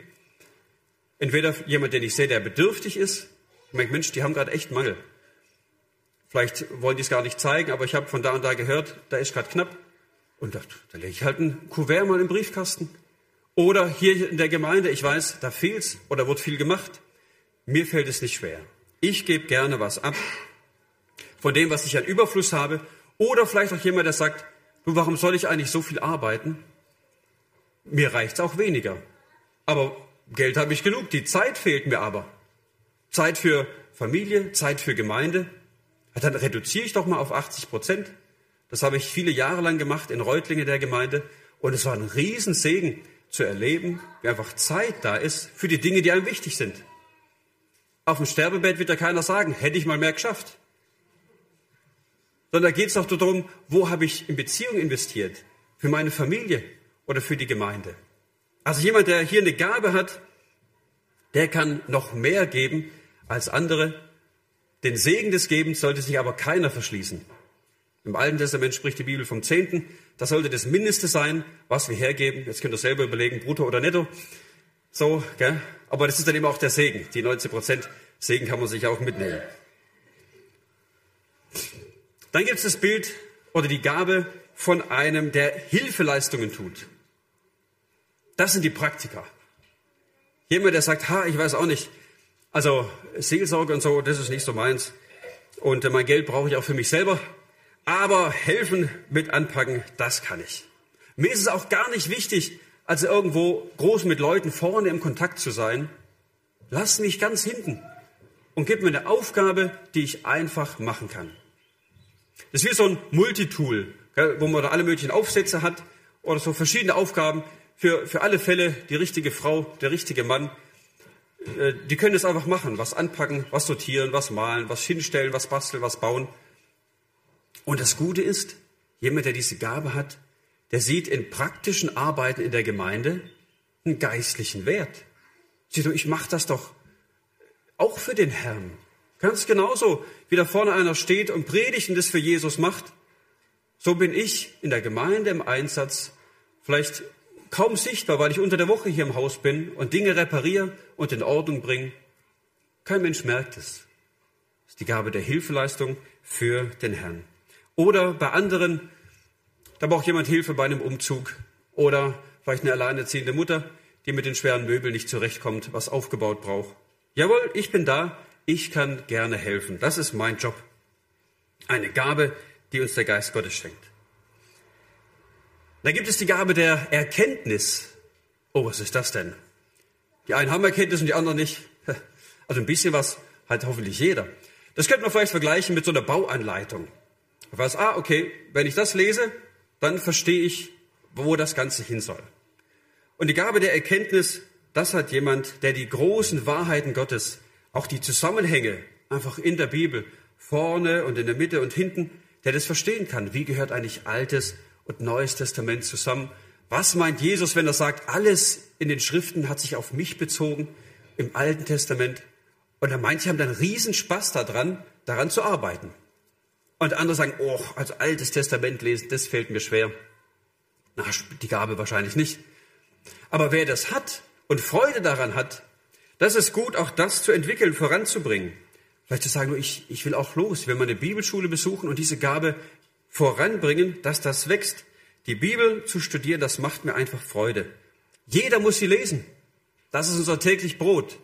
[1.17, 3.27] Entweder jemand, den ich sehe, der bedürftig ist.
[3.67, 4.97] Ich meine, Mensch, die haben gerade echt Mangel.
[6.27, 8.97] Vielleicht wollen die es gar nicht zeigen, aber ich habe von da und da gehört,
[9.09, 9.75] da ist gerade knapp.
[10.39, 10.61] Und da,
[10.91, 12.89] da lege ich halt ein Kuvert mal im Briefkasten.
[13.55, 17.01] Oder hier in der Gemeinde, ich weiß, da fehlt's oder wird viel gemacht.
[17.65, 18.59] Mir fällt es nicht schwer.
[18.99, 20.15] Ich gebe gerne was ab
[21.43, 22.79] von dem, was ich an Überfluss habe.
[23.17, 24.45] Oder vielleicht auch jemand, der sagt,
[24.85, 26.63] du, warum soll ich eigentlich so viel arbeiten?
[27.83, 28.95] Mir reicht's auch weniger.
[29.65, 29.93] Aber
[30.33, 32.25] Geld habe ich genug, die Zeit fehlt mir aber.
[33.11, 35.45] Zeit für Familie, Zeit für Gemeinde.
[36.15, 38.09] Dann reduziere ich doch mal auf 80 Prozent.
[38.69, 41.23] Das habe ich viele Jahre lang gemacht in Reutlingen der Gemeinde.
[41.59, 46.01] Und es war ein Riesensegen zu erleben, wie einfach Zeit da ist für die Dinge,
[46.01, 46.75] die einem wichtig sind.
[48.05, 50.57] Auf dem Sterbebett wird ja keiner sagen, hätte ich mal mehr geschafft.
[52.53, 55.43] Sondern da geht es doch darum, wo habe ich in Beziehung investiert?
[55.79, 56.63] Für meine Familie
[57.07, 57.95] oder für die Gemeinde?
[58.63, 60.21] Also jemand, der hier eine Gabe hat,
[61.33, 62.91] der kann noch mehr geben
[63.27, 63.99] als andere.
[64.83, 67.25] Den Segen des Gebens sollte sich aber keiner verschließen.
[68.03, 69.87] Im Alten Testament spricht die Bibel vom Zehnten.
[70.17, 72.43] Das sollte das Mindeste sein, was wir hergeben.
[72.45, 74.05] Jetzt könnt ihr selber überlegen, brutto oder netto.
[74.91, 75.59] So, gell?
[75.89, 77.07] Aber das ist dann eben auch der Segen.
[77.15, 77.89] Die 90 Prozent
[78.19, 79.41] Segen kann man sich auch mitnehmen.
[82.33, 83.13] Dann gibt es das Bild
[83.53, 86.87] oder die Gabe von einem, der Hilfeleistungen tut.
[88.37, 89.23] Das sind die Praktiker.
[90.49, 91.89] Jemand, der sagt, ha, ich weiß auch nicht,
[92.51, 94.93] also Seelsorge und so, das ist nicht so meins.
[95.57, 97.19] Und mein Geld brauche ich auch für mich selber.
[97.85, 100.65] Aber helfen mit anpacken, das kann ich.
[101.15, 105.37] Mir ist es auch gar nicht wichtig, also irgendwo groß mit Leuten vorne im Kontakt
[105.37, 105.87] zu sein.
[106.71, 107.83] Lass mich ganz hinten
[108.55, 111.29] und gib mir eine Aufgabe, die ich einfach machen kann.
[112.51, 113.93] Das ist wie so ein Multitool,
[114.39, 115.83] wo man da alle möglichen Aufsätze hat
[116.21, 117.43] oder so verschiedene Aufgaben
[117.75, 120.49] für, für alle Fälle, die richtige Frau, der richtige Mann.
[121.57, 125.47] Äh, die können es einfach machen, was anpacken, was sortieren, was malen, was hinstellen, was
[125.47, 126.27] basteln, was bauen.
[127.65, 128.55] Und das Gute ist,
[128.99, 130.17] jemand, der diese Gabe hat,
[130.71, 133.21] der sieht in praktischen Arbeiten in der Gemeinde
[133.85, 135.03] einen geistlichen Wert.
[135.69, 136.71] Sieh du, ich mache das doch
[137.77, 138.71] auch für den Herrn.
[139.23, 142.91] Ganz genauso, wie da vorne einer steht und predigt und das für Jesus macht,
[143.77, 146.11] so bin ich in der Gemeinde im Einsatz,
[146.61, 147.03] vielleicht
[147.49, 151.13] kaum sichtbar, weil ich unter der Woche hier im Haus bin und Dinge repariere und
[151.13, 151.93] in Ordnung bringe.
[152.83, 153.85] Kein Mensch merkt es.
[154.65, 157.23] Das ist die Gabe der Hilfeleistung für den Herrn.
[157.77, 158.89] Oder bei anderen,
[159.79, 161.33] da braucht jemand Hilfe bei einem Umzug.
[161.75, 163.69] Oder vielleicht eine alleinerziehende Mutter,
[164.05, 166.75] die mit den schweren Möbeln nicht zurechtkommt, was aufgebaut braucht.
[167.15, 169.79] Jawohl, ich bin da, ich kann gerne helfen.
[169.79, 170.55] Das ist mein Job.
[171.67, 172.35] Eine Gabe,
[172.71, 173.83] die uns der Geist Gottes schenkt.
[175.83, 177.89] Da gibt es die Gabe der Erkenntnis.
[178.53, 179.35] Oh, was ist das denn?
[180.27, 181.61] Die einen haben Erkenntnis und die anderen nicht.
[182.45, 184.27] Also ein bisschen was hat hoffentlich jeder.
[184.75, 186.89] Das könnte man vielleicht vergleichen mit so einer Bauanleitung.
[187.53, 189.31] Ich weiß, ah, okay, wenn ich das lese,
[189.79, 190.71] dann verstehe ich,
[191.15, 192.21] wo das Ganze hin soll.
[193.17, 194.41] Und die Gabe der Erkenntnis,
[194.73, 197.39] das hat jemand, der die großen Wahrheiten Gottes,
[197.73, 198.77] auch die Zusammenhänge
[199.09, 200.05] einfach in der Bibel,
[200.37, 202.09] vorne und in der Mitte und hinten,
[202.45, 203.33] der das verstehen kann.
[203.33, 204.55] Wie gehört eigentlich Altes
[204.85, 206.29] und Neues Testament zusammen?
[206.69, 210.67] Was meint Jesus, wenn er sagt, alles in den Schriften hat sich auf mich bezogen
[211.17, 212.23] im Alten Testament?
[212.79, 215.91] Und er meint, sie haben dann riesen Spaß daran, daran zu arbeiten.
[216.79, 219.91] Und andere sagen, oh, also altes Testament lesen, das fällt mir schwer.
[220.95, 221.05] Na,
[221.41, 222.39] die Gabe wahrscheinlich nicht.
[223.29, 225.63] Aber wer das hat und Freude daran hat,
[226.23, 228.53] das ist gut, auch das zu entwickeln, voranzubringen.
[229.05, 232.15] Vielleicht zu sagen, ich, ich will auch los, ich will meine Bibelschule besuchen und diese
[232.15, 232.55] Gabe
[233.09, 234.85] voranbringen, dass das wächst.
[235.27, 237.69] Die Bibel zu studieren, das macht mir einfach Freude.
[238.25, 239.25] Jeder muss sie lesen.
[239.91, 241.19] Das ist unser täglich Brot.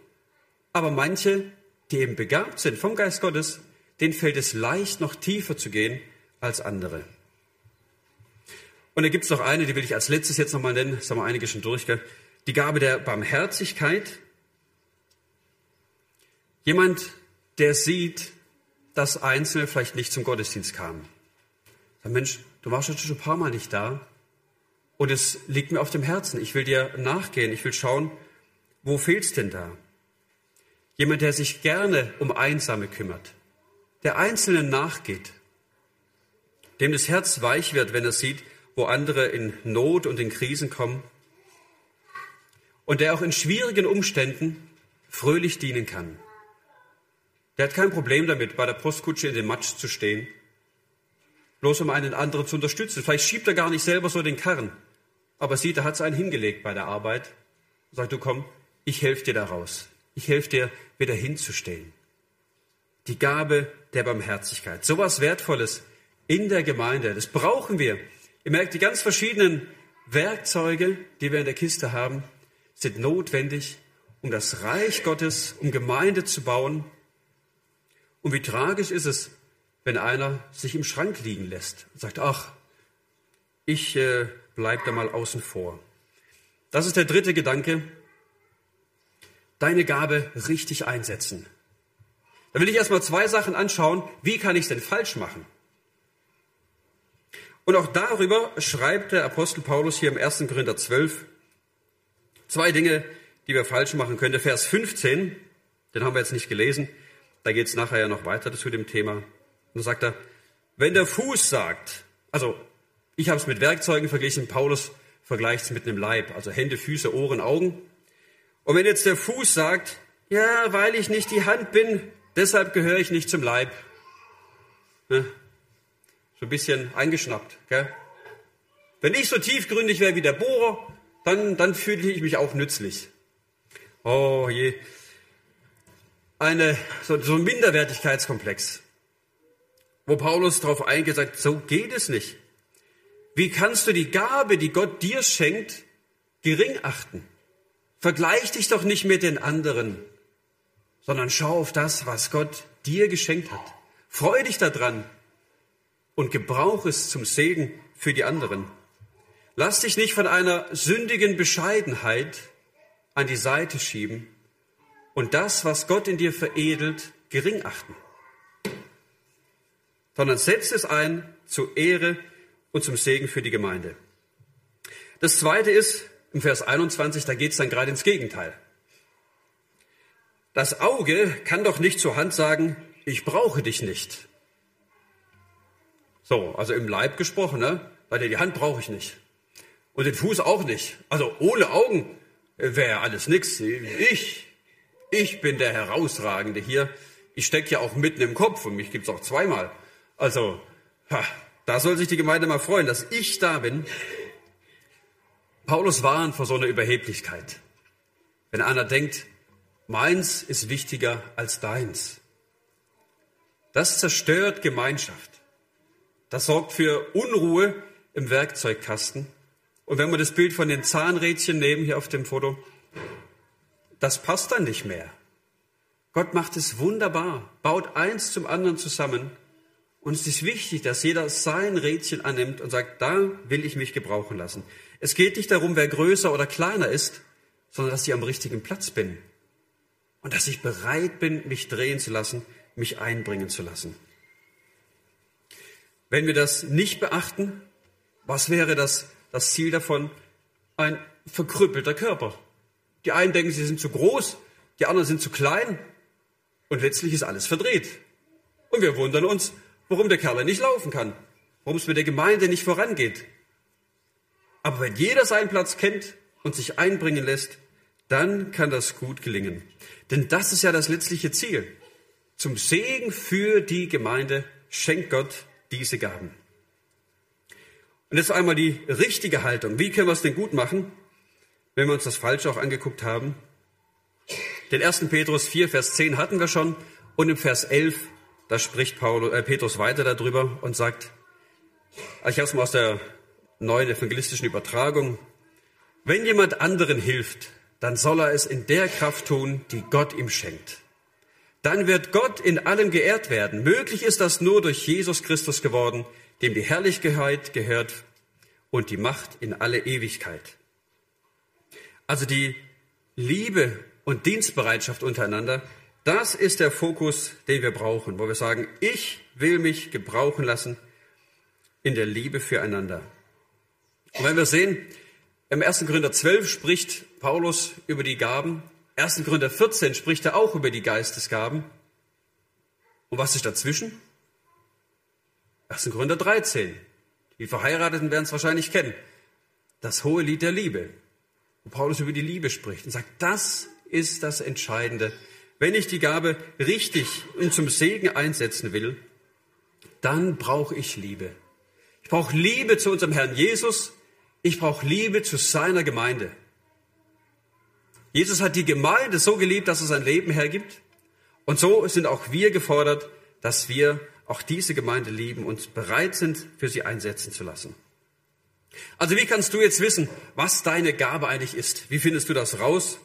[0.74, 1.46] Aber manche,
[1.92, 3.62] die eben begabt sind vom Geist Gottes,
[4.02, 6.02] denen fällt es leicht, noch tiefer zu gehen
[6.42, 7.06] als andere.
[8.96, 11.10] Und da gibt es noch eine, die will ich als letztes jetzt nochmal nennen, das
[11.10, 12.04] haben wir einige schon durchgegangen.
[12.48, 14.20] Die Gabe der Barmherzigkeit
[16.64, 17.12] Jemand,
[17.58, 18.32] der sieht,
[18.94, 21.08] dass Einzelne vielleicht nicht zum Gottesdienst kamen.
[22.04, 24.06] Sagt, Mensch, du warst schon ein paar Mal nicht da
[24.98, 26.42] und es liegt mir auf dem Herzen.
[26.42, 27.52] Ich will dir nachgehen.
[27.52, 28.12] Ich will schauen,
[28.84, 29.72] wo fehlt's denn da?
[30.98, 33.34] Jemand, der sich gerne um Einsame kümmert,
[34.04, 35.32] der Einzelnen nachgeht,
[36.82, 38.44] dem das Herz weich wird, wenn er sieht,
[38.76, 41.04] wo andere in Not und in Krisen kommen
[42.86, 44.70] und der auch in schwierigen Umständen
[45.10, 46.20] fröhlich dienen kann.
[47.60, 50.28] Der hat kein Problem damit, bei der Postkutsche in dem Matsch zu stehen,
[51.60, 53.04] bloß um einen anderen zu unterstützen.
[53.04, 54.72] Vielleicht schiebt er gar nicht selber so den Karren,
[55.40, 57.30] aber sieht, er hat es einen hingelegt bei der Arbeit
[57.92, 58.46] sagt, du komm,
[58.86, 59.90] ich helfe dir daraus.
[60.16, 61.92] Ich helfe dir, wieder hinzustehen.
[63.08, 64.86] Die Gabe der Barmherzigkeit.
[64.86, 65.84] So was Wertvolles
[66.28, 67.14] in der Gemeinde.
[67.14, 67.98] Das brauchen wir.
[68.46, 69.68] Ihr merkt, die ganz verschiedenen
[70.08, 72.24] Werkzeuge, die wir in der Kiste haben,
[72.74, 73.80] sind notwendig,
[74.22, 76.86] um das Reich Gottes, um Gemeinde zu bauen
[78.22, 79.32] und wie tragisch ist es,
[79.84, 82.52] wenn einer sich im Schrank liegen lässt und sagt, ach,
[83.66, 85.80] ich äh, bleib da mal außen vor.
[86.72, 87.84] Das ist der dritte Gedanke.
[89.58, 91.46] Deine Gabe richtig einsetzen.
[92.54, 94.04] Da will ich erstmal zwei Sachen anschauen.
[94.22, 95.46] Wie kann ich es denn falsch machen?
[97.66, 100.46] Und auch darüber schreibt der Apostel Paulus hier im 1.
[100.48, 101.26] Korinther 12
[102.48, 103.06] zwei Dinge,
[103.48, 104.40] die wir falsch machen könnten.
[104.40, 105.36] Vers 15,
[105.94, 106.90] den haben wir jetzt nicht gelesen.
[107.44, 109.14] Da geht es nachher ja noch weiter zu dem Thema.
[109.14, 109.26] Und
[109.74, 110.14] da sagt er,
[110.78, 112.60] wenn der Fuß sagt, also
[113.16, 114.92] ich habe es mit Werkzeugen verglichen, Paulus
[115.24, 117.82] vergleicht es mit einem Leib, also Hände, Füße, Ohren, Augen.
[118.64, 119.98] Und wenn jetzt der Fuß sagt,
[120.30, 122.02] ja, weil ich nicht die Hand bin,
[122.36, 123.72] deshalb gehöre ich nicht zum Leib.
[125.10, 125.26] Ne?
[126.40, 127.58] So ein bisschen eingeschnappt.
[127.68, 127.94] Gell?
[129.02, 130.88] Wenn ich so tiefgründig wäre wie der Bohrer,
[131.26, 133.10] dann, dann fühle ich mich auch nützlich.
[134.04, 134.76] Oh je
[136.40, 138.82] eine, so, so ein Minderwertigkeitskomplex,
[140.06, 142.38] wo Paulus darauf eingeht, sagt, so geht es nicht.
[143.36, 145.84] Wie kannst du die Gabe, die Gott dir schenkt,
[146.42, 147.28] gering achten?
[148.00, 149.98] Vergleich dich doch nicht mit den anderen,
[151.02, 153.74] sondern schau auf das, was Gott dir geschenkt hat.
[154.08, 155.04] Freu dich daran
[156.16, 158.66] und gebrauch es zum Segen für die anderen.
[159.56, 162.40] Lass dich nicht von einer sündigen Bescheidenheit
[163.14, 164.28] an die Seite schieben,
[165.20, 167.94] und das, was Gott in dir veredelt, gering achten,
[170.16, 172.16] sondern setz es ein zur Ehre
[172.72, 173.98] und zum Segen für die Gemeinde.
[175.20, 178.58] Das zweite ist, im Vers 21, da geht es dann gerade ins Gegenteil.
[180.54, 184.30] Das Auge kann doch nicht zur Hand sagen, ich brauche dich nicht.
[186.24, 187.92] So, also im Leib gesprochen, ne?
[188.08, 189.18] weil die Hand brauche ich nicht.
[189.92, 190.96] Und den Fuß auch nicht.
[191.10, 192.18] Also ohne Augen
[192.56, 193.60] wäre alles nichts.
[193.60, 194.46] Ich
[195.12, 196.90] ich bin der Herausragende hier.
[197.36, 199.72] Ich stecke ja auch mitten im Kopf und mich gibt's auch zweimal.
[200.18, 200.62] Also,
[201.10, 201.24] ha,
[201.66, 203.86] da soll sich die Gemeinde mal freuen, dass ich da bin.
[205.66, 207.60] Paulus warnt vor so einer Überheblichkeit.
[208.52, 209.26] Wenn einer denkt,
[209.88, 212.22] meins ist wichtiger als deins.
[213.72, 215.30] Das zerstört Gemeinschaft.
[216.30, 217.76] Das sorgt für Unruhe
[218.14, 219.28] im Werkzeugkasten.
[219.86, 222.58] Und wenn wir das Bild von den Zahnrädchen nehmen hier auf dem Foto,
[224.00, 225.12] das passt dann nicht mehr.
[226.14, 229.32] Gott macht es wunderbar, baut eins zum anderen zusammen.
[230.02, 233.94] Und es ist wichtig, dass jeder sein Rädchen annimmt und sagt, da will ich mich
[233.94, 234.64] gebrauchen lassen.
[235.00, 237.22] Es geht nicht darum, wer größer oder kleiner ist,
[237.70, 239.18] sondern dass ich am richtigen Platz bin.
[240.22, 242.46] Und dass ich bereit bin, mich drehen zu lassen,
[242.76, 243.96] mich einbringen zu lassen.
[246.10, 247.62] Wenn wir das nicht beachten,
[248.26, 250.10] was wäre das, das Ziel davon?
[250.76, 250.98] Ein
[251.28, 252.38] verkrüppelter Körper.
[253.06, 254.38] Die einen denken, sie sind zu groß,
[254.80, 255.80] die anderen sind zu klein.
[256.70, 257.88] Und letztlich ist alles verdreht.
[258.70, 259.54] Und wir wundern uns,
[259.88, 261.14] warum der Kerl nicht laufen kann,
[261.64, 263.26] warum es mit der Gemeinde nicht vorangeht.
[264.62, 267.58] Aber wenn jeder seinen Platz kennt und sich einbringen lässt,
[268.08, 269.64] dann kann das gut gelingen.
[270.12, 271.68] Denn das ist ja das letztliche Ziel.
[272.38, 276.34] Zum Segen für die Gemeinde schenkt Gott diese Gaben.
[278.10, 279.78] Und jetzt einmal die richtige Haltung.
[279.78, 280.92] Wie können wir es denn gut machen?
[281.80, 283.36] Wenn wir uns das Falsche auch angeguckt haben.
[284.70, 285.08] Den 1.
[285.08, 286.76] Petrus 4, Vers 10 hatten wir schon
[287.16, 287.98] und im Vers 11,
[288.50, 291.10] da spricht Paulus, äh, Petrus weiter darüber und sagt,
[292.28, 293.00] ich habe es mal aus der
[293.60, 295.18] neuen evangelistischen Übertragung,
[296.04, 297.48] wenn jemand anderen hilft,
[297.80, 300.80] dann soll er es in der Kraft tun, die Gott ihm schenkt.
[301.62, 303.64] Dann wird Gott in allem geehrt werden.
[303.64, 306.06] Möglich ist das nur durch Jesus Christus geworden,
[306.42, 308.04] dem die Herrlichkeit gehört
[308.70, 310.59] und die Macht in alle Ewigkeit.
[312.10, 312.56] Also die
[313.16, 315.62] Liebe und Dienstbereitschaft untereinander,
[316.06, 320.76] Das ist der Fokus, den wir brauchen, wo wir sagen, ich will mich gebrauchen lassen
[321.84, 323.04] in der Liebe füreinander.
[324.14, 324.88] Und wenn wir sehen,
[325.50, 325.86] im 1.
[325.86, 328.64] Korinther 12 spricht Paulus über die Gaben,
[328.96, 329.24] 1.
[329.24, 331.64] Korinther 14 spricht er auch über die Geistesgaben.
[333.10, 333.92] Und was ist dazwischen?
[335.68, 335.92] 1.
[335.92, 336.76] Korinther 13.
[337.38, 338.96] Die Verheirateten werden es wahrscheinlich kennen.
[339.80, 340.90] Das hohe Lied der Liebe.
[341.70, 345.14] Wo Paulus über die Liebe spricht und sagt, das ist das Entscheidende.
[345.60, 347.06] Wenn ich die Gabe richtig
[347.38, 348.98] und zum Segen einsetzen will,
[350.02, 351.32] dann brauche ich Liebe.
[352.02, 353.94] Ich brauche Liebe zu unserem Herrn Jesus.
[354.42, 356.32] Ich brauche Liebe zu seiner Gemeinde.
[358.14, 360.82] Jesus hat die Gemeinde so geliebt, dass er sein Leben hergibt.
[361.46, 363.08] Und so sind auch wir gefordert,
[363.42, 367.76] dass wir auch diese Gemeinde lieben und bereit sind, für sie einsetzen zu lassen.
[368.98, 371.90] Also wie kannst du jetzt wissen, was deine Gabe eigentlich ist?
[371.90, 373.00] Wie findest du das raus?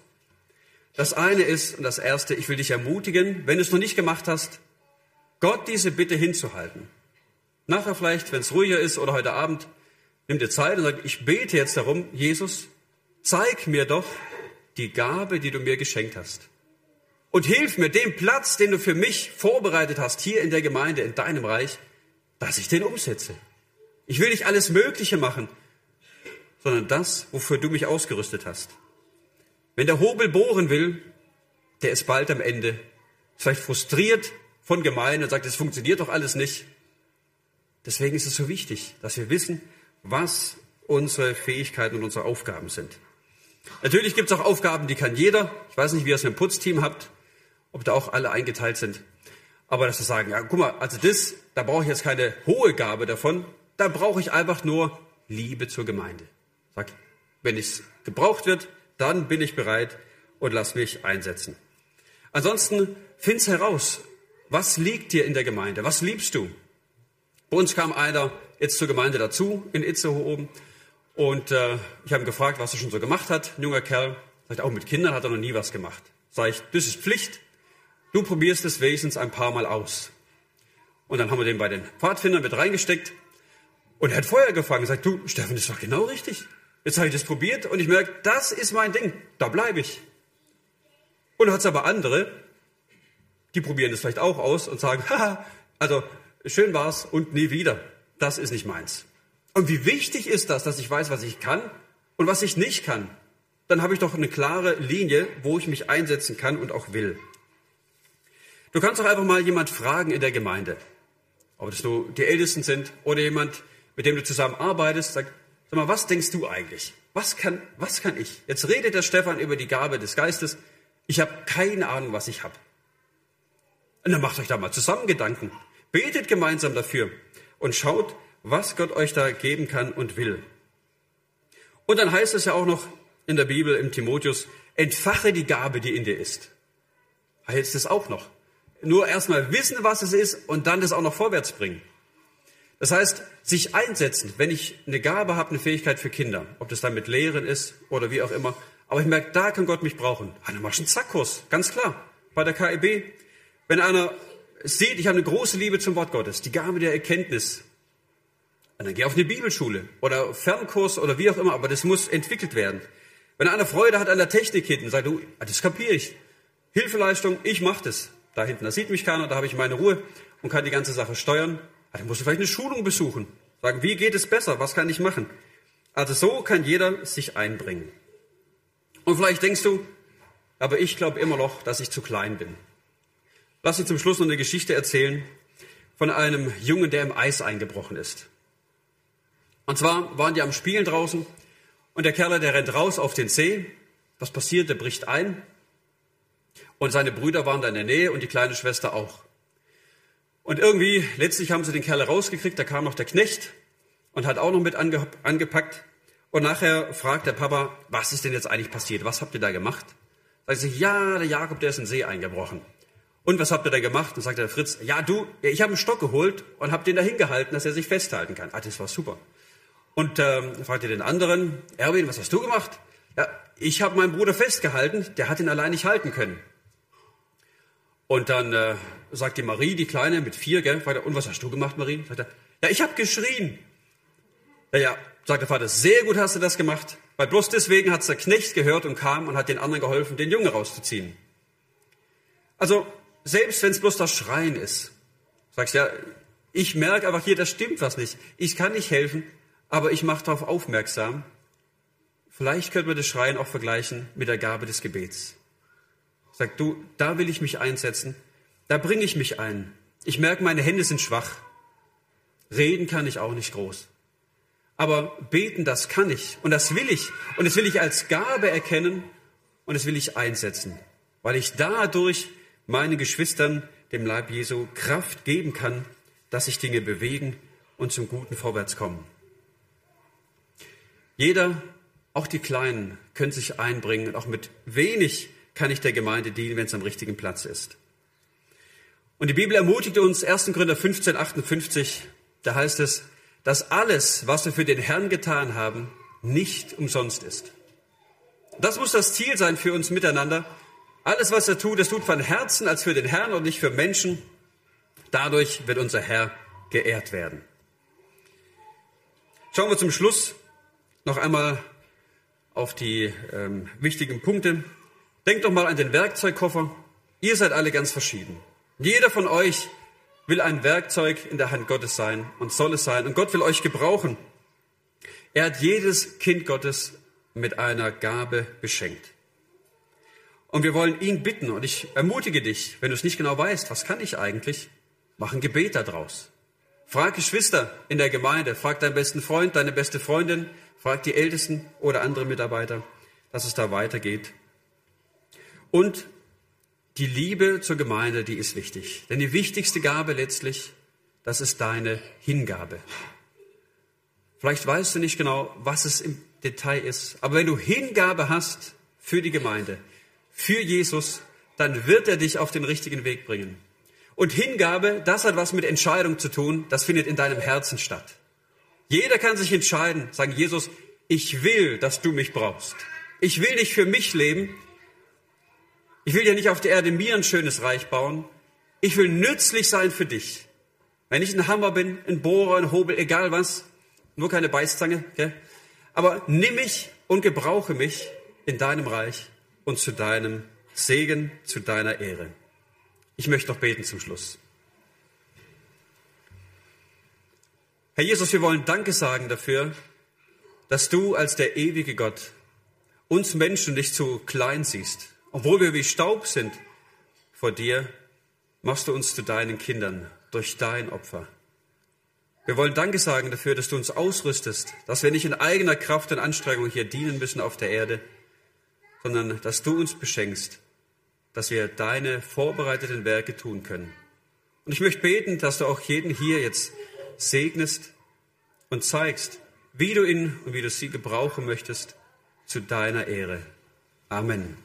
[0.95, 3.97] Das eine ist, und das erste, ich will dich ermutigen, wenn du es noch nicht
[3.97, 4.61] gemacht hast,
[5.41, 6.89] Gott diese Bitte hinzuhalten.
[7.67, 9.67] Nachher vielleicht, wenn es ruhiger ist oder heute Abend,
[10.29, 12.69] nimm dir Zeit und sag, ich bete jetzt darum, Jesus,
[13.23, 14.05] zeig mir doch
[14.77, 16.49] die Gabe, die du mir geschenkt hast.
[17.31, 21.03] Und hilf mir, den Platz, den du für mich vorbereitet hast, hier in der Gemeinde,
[21.03, 21.79] in deinem Reich,
[22.39, 23.35] dass ich den umsetze.
[24.07, 25.49] Ich will nicht alles Mögliche machen,
[26.63, 28.71] sondern das, wofür du mich ausgerüstet hast.
[29.77, 31.03] Wenn der Hobel bohren will,
[31.83, 32.79] der ist bald am Ende,
[33.37, 34.33] vielleicht frustriert
[34.63, 36.65] von Gemeinde und sagt, es funktioniert doch alles nicht.
[37.85, 39.61] Deswegen ist es so wichtig, dass wir wissen,
[40.03, 42.99] was unsere Fähigkeiten und unsere Aufgaben sind.
[43.83, 45.51] Natürlich gibt es auch Aufgaben, die kann jeder.
[45.71, 47.11] Ich weiß nicht, wie ihr es mit dem Putzteam habt,
[47.73, 49.03] ob da auch alle eingeteilt sind.
[49.69, 52.75] Aber dass wir sagen, ja, guck mal, also das, da brauche ich jetzt keine hohe
[52.75, 53.45] Gabe davon,
[53.77, 54.99] da brauche ich einfach nur
[55.29, 56.27] Liebe zur Gemeinde.
[56.75, 56.93] Sag,
[57.43, 58.69] wenn es gebraucht wird,
[58.99, 59.99] dann bin ich bereit
[60.39, 61.57] und lass mich einsetzen.
[62.33, 64.01] Ansonsten find's heraus,
[64.49, 65.85] was liegt dir in der Gemeinde?
[65.85, 66.51] Was liebst du?
[67.51, 70.49] Bei uns kam einer jetzt zur Gemeinde dazu in Itzehoe oben
[71.15, 73.53] und äh, ich habe ihn gefragt, was er schon so gemacht hat.
[73.57, 74.17] Ein junger Kerl,
[74.49, 76.03] sagt auch mit Kindern hat er noch nie was gemacht.
[76.31, 77.41] Sag ich, das ist Pflicht.
[78.13, 80.11] Du probierst es wenigstens ein paar Mal aus.
[81.09, 83.13] Und dann haben wir den bei den Pfadfindern mit reingesteckt
[84.05, 84.85] und er hat Feuer gefangen.
[84.85, 86.45] Sagt, du, Steffen, das war genau richtig.
[86.85, 90.03] Jetzt habe ich das probiert und ich merke, das ist mein Ding, da bleibe ich.
[91.39, 92.31] Und hat es aber andere,
[93.55, 95.43] die probieren das vielleicht auch aus und sagen, haha,
[95.79, 96.03] also
[96.45, 97.81] schön war's und nie wieder.
[98.19, 99.07] Das ist nicht meins.
[99.55, 101.63] Und wie wichtig ist das, dass ich weiß, was ich kann
[102.17, 103.09] und was ich nicht kann?
[103.69, 107.19] Dann habe ich doch eine klare Linie, wo ich mich einsetzen kann und auch will.
[108.73, 110.77] Du kannst doch einfach mal jemand fragen in der Gemeinde,
[111.57, 113.63] ob das nur die Ältesten sind oder jemand,
[113.97, 115.33] mit dem du zusammen arbeitest, sagt,
[115.75, 116.95] Sag mal, was denkst du eigentlich?
[117.15, 118.43] Was kann, was kann ich?
[118.47, 120.57] Jetzt redet der Stefan über die Gabe des Geistes.
[121.09, 122.55] Ich habe keine Ahnung, was ich habe.
[124.05, 125.51] Und dann macht euch da mal zusammen Gedanken.
[125.91, 127.11] Betet gemeinsam dafür
[127.59, 128.15] und schaut,
[128.45, 130.43] was Gott euch da geben kann und will.
[131.87, 132.87] Und dann heißt es ja auch noch
[133.27, 136.51] in der Bibel im Timotheus, entfache die Gabe, die in dir ist.
[137.49, 138.31] Heißt es auch noch.
[138.81, 141.83] Nur erstmal wissen, was es ist und dann das auch noch vorwärts bringen.
[142.79, 146.81] Das heißt, sich einsetzen, wenn ich eine Gabe habe, eine Fähigkeit für Kinder, ob das
[146.81, 148.57] dann mit Lehren ist oder wie auch immer,
[148.89, 150.35] aber ich merke, da kann Gott mich brauchen.
[150.47, 151.95] Dann machst du einen Zackkurs, ganz klar.
[152.35, 153.05] Bei der KEB,
[153.69, 154.13] wenn einer
[154.63, 157.65] sieht, ich habe eine große Liebe zum Wort Gottes, die Gabe der Erkenntnis,
[158.79, 162.55] dann geh auf eine Bibelschule oder Fernkurs oder wie auch immer, aber das muss entwickelt
[162.55, 162.81] werden.
[163.39, 166.15] Wenn einer Freude hat an der Technik hinten, sagt du, das kapiere ich.
[166.73, 168.11] Hilfeleistung, ich mache das.
[168.35, 170.03] Da hinten, da sieht mich keiner, da habe ich meine Ruhe
[170.43, 171.59] und kann die ganze Sache steuern.
[171.95, 173.27] Dann musst du vielleicht eine Schulung besuchen.
[173.63, 174.59] Sagen, wie geht es besser?
[174.59, 175.31] Was kann ich machen?
[175.95, 177.91] Also so kann jeder sich einbringen.
[179.05, 179.87] Und vielleicht denkst du,
[180.59, 182.57] aber ich glaube immer noch, dass ich zu klein bin.
[183.63, 185.23] Lass uns zum Schluss noch eine Geschichte erzählen
[185.97, 188.27] von einem Jungen, der im Eis eingebrochen ist.
[189.65, 191.25] Und zwar waren die am Spielen draußen
[191.95, 193.67] und der Kerl, der rennt raus auf den See.
[194.19, 194.69] Was passiert?
[194.69, 195.43] Der bricht ein.
[196.79, 199.25] Und seine Brüder waren da in der Nähe und die kleine Schwester auch.
[200.45, 203.51] Und irgendwie, letztlich haben sie den Kerl rausgekriegt, da kam noch der Knecht
[204.13, 205.85] und hat auch noch mit ange, angepackt.
[206.31, 209.05] Und nachher fragt der Papa, was ist denn jetzt eigentlich passiert?
[209.05, 209.87] Was habt ihr da gemacht?
[210.47, 212.61] Sagt sie, ja, der Jakob, der ist in den See eingebrochen.
[213.25, 214.17] Und was habt ihr da gemacht?
[214.17, 217.03] Und sagt der Fritz, ja du, ich habe einen Stock geholt und habe den da
[217.03, 218.51] hingehalten, dass er sich festhalten kann.
[218.53, 219.17] Ah, das war super.
[219.95, 222.71] Und ähm, fragt ihr den anderen, Erwin, was hast du gemacht?
[223.17, 226.39] Ja, ich habe meinen Bruder festgehalten, der hat ihn allein nicht halten können.
[228.07, 228.75] Und dann äh,
[229.15, 232.05] sagt die Marie, die Kleine mit vier, gell, Vater, und was hast du gemacht, Marie?
[232.07, 232.27] Sagt er,
[232.63, 233.59] ja, ich habe geschrien.
[234.73, 238.07] Ja, ja, sagt der Vater, sehr gut hast du das gemacht, weil bloß deswegen hat
[238.09, 241.17] der Knecht gehört und kam und hat den anderen geholfen, den Jungen rauszuziehen.
[242.59, 242.87] Also,
[243.25, 244.93] selbst wenn es bloß das Schreien ist,
[245.53, 245.89] sagst ja,
[246.53, 248.17] ich merke einfach hier, das stimmt was nicht.
[248.37, 249.25] Ich kann nicht helfen,
[249.69, 251.25] aber ich mache darauf aufmerksam.
[252.31, 255.37] Vielleicht könnte man das Schreien auch vergleichen mit der Gabe des Gebets.
[256.33, 258.17] Sag du, da will ich mich einsetzen,
[258.69, 259.73] da bringe ich mich ein.
[260.05, 261.37] Ich merke, meine Hände sind schwach.
[262.51, 263.89] Reden kann ich auch nicht groß.
[264.77, 267.11] Aber beten, das kann ich und das will ich.
[267.37, 269.05] Und das will ich als Gabe erkennen
[269.65, 270.79] und das will ich einsetzen,
[271.23, 272.29] weil ich dadurch
[272.67, 275.85] meinen Geschwistern, dem Leib Jesu, Kraft geben kann,
[276.31, 277.37] dass sich Dinge bewegen
[277.77, 279.05] und zum Guten vorwärts kommen.
[281.17, 281.63] Jeder,
[282.13, 286.57] auch die Kleinen, können sich einbringen und auch mit wenig kann ich der Gemeinde dienen,
[286.57, 287.77] wenn es am richtigen Platz ist.
[289.19, 290.53] Und die Bibel ermutigt uns, 1.
[290.53, 292.03] Korinther 15, 58,
[292.43, 293.05] da heißt es,
[293.45, 295.91] dass alles, was wir für den Herrn getan haben,
[296.23, 297.53] nicht umsonst ist.
[298.59, 300.45] Das muss das Ziel sein für uns miteinander.
[301.05, 303.71] Alles, was er tut, das tut von Herzen als für den Herrn und nicht für
[303.71, 304.23] Menschen.
[305.11, 306.31] Dadurch wird unser Herr
[306.71, 307.43] geehrt werden.
[309.55, 310.35] Schauen wir zum Schluss
[311.05, 311.63] noch einmal
[312.55, 314.65] auf die ähm, wichtigen Punkte.
[315.27, 316.75] Denkt doch mal an den Werkzeugkoffer.
[317.21, 318.37] Ihr seid alle ganz verschieden.
[318.79, 319.69] Jeder von euch
[320.27, 323.07] will ein Werkzeug in der Hand Gottes sein und soll es sein.
[323.07, 324.17] Und Gott will euch gebrauchen.
[325.33, 326.95] Er hat jedes Kind Gottes
[327.35, 329.11] mit einer Gabe beschenkt.
[330.49, 333.71] Und wir wollen ihn bitten, und ich ermutige dich, wenn du es nicht genau weißt,
[333.71, 334.71] was kann ich eigentlich,
[335.17, 336.31] Mach ein Gebet daraus.
[336.87, 341.67] Frag Geschwister in der Gemeinde, frag deinen besten Freund, deine beste Freundin, frag die Ältesten
[341.81, 342.83] oder andere Mitarbeiter,
[343.31, 344.33] dass es da weitergeht.
[345.71, 346.07] Und
[346.97, 349.05] die Liebe zur Gemeinde, die ist wichtig.
[349.09, 350.73] Denn die wichtigste Gabe letztlich,
[351.25, 352.79] das ist deine Hingabe.
[354.39, 358.75] Vielleicht weißt du nicht genau, was es im Detail ist, aber wenn du Hingabe hast
[358.99, 359.79] für die Gemeinde,
[360.31, 361.23] für Jesus,
[361.57, 363.57] dann wird er dich auf den richtigen Weg bringen.
[364.17, 368.15] Und Hingabe, das hat was mit Entscheidung zu tun, das findet in deinem Herzen statt.
[368.89, 370.71] Jeder kann sich entscheiden, sagen, Jesus,
[371.09, 372.77] ich will, dass du mich brauchst.
[373.21, 374.55] Ich will nicht für mich leben.
[376.05, 378.25] Ich will ja nicht auf der Erde mir ein schönes Reich bauen.
[378.81, 380.47] Ich will nützlich sein für dich.
[381.09, 383.65] Wenn ich ein Hammer bin, ein Bohrer, ein Hobel, egal was,
[384.17, 385.33] nur keine Beißzange, okay?
[385.95, 388.11] aber nimm mich und gebrauche mich
[388.47, 389.31] in deinem Reich
[389.65, 390.45] und zu deinem
[390.75, 392.31] Segen, zu deiner Ehre.
[393.17, 394.39] Ich möchte noch beten zum Schluss.
[397.95, 399.73] Herr Jesus, wir wollen Danke sagen dafür,
[400.69, 402.33] dass du als der ewige Gott
[403.07, 405.14] uns Menschen nicht zu klein siehst.
[405.35, 406.55] Obwohl wir wie Staub sind
[407.33, 407.89] vor dir,
[408.63, 411.27] machst du uns zu deinen Kindern durch dein Opfer.
[412.47, 416.13] Wir wollen Danke sagen dafür, dass du uns ausrüstest, dass wir nicht in eigener Kraft
[416.13, 418.01] und Anstrengung hier dienen müssen auf der Erde,
[419.03, 420.61] sondern dass du uns beschenkst
[421.35, 423.93] dass wir deine vorbereiteten Werke tun können.
[424.65, 426.73] Und ich möchte beten, dass du auch jeden hier jetzt
[427.19, 427.91] segnest
[428.71, 429.41] und zeigst,
[429.75, 431.97] wie du ihn und wie du sie gebrauchen möchtest
[432.47, 433.43] zu deiner Ehre.
[434.09, 434.57] Amen.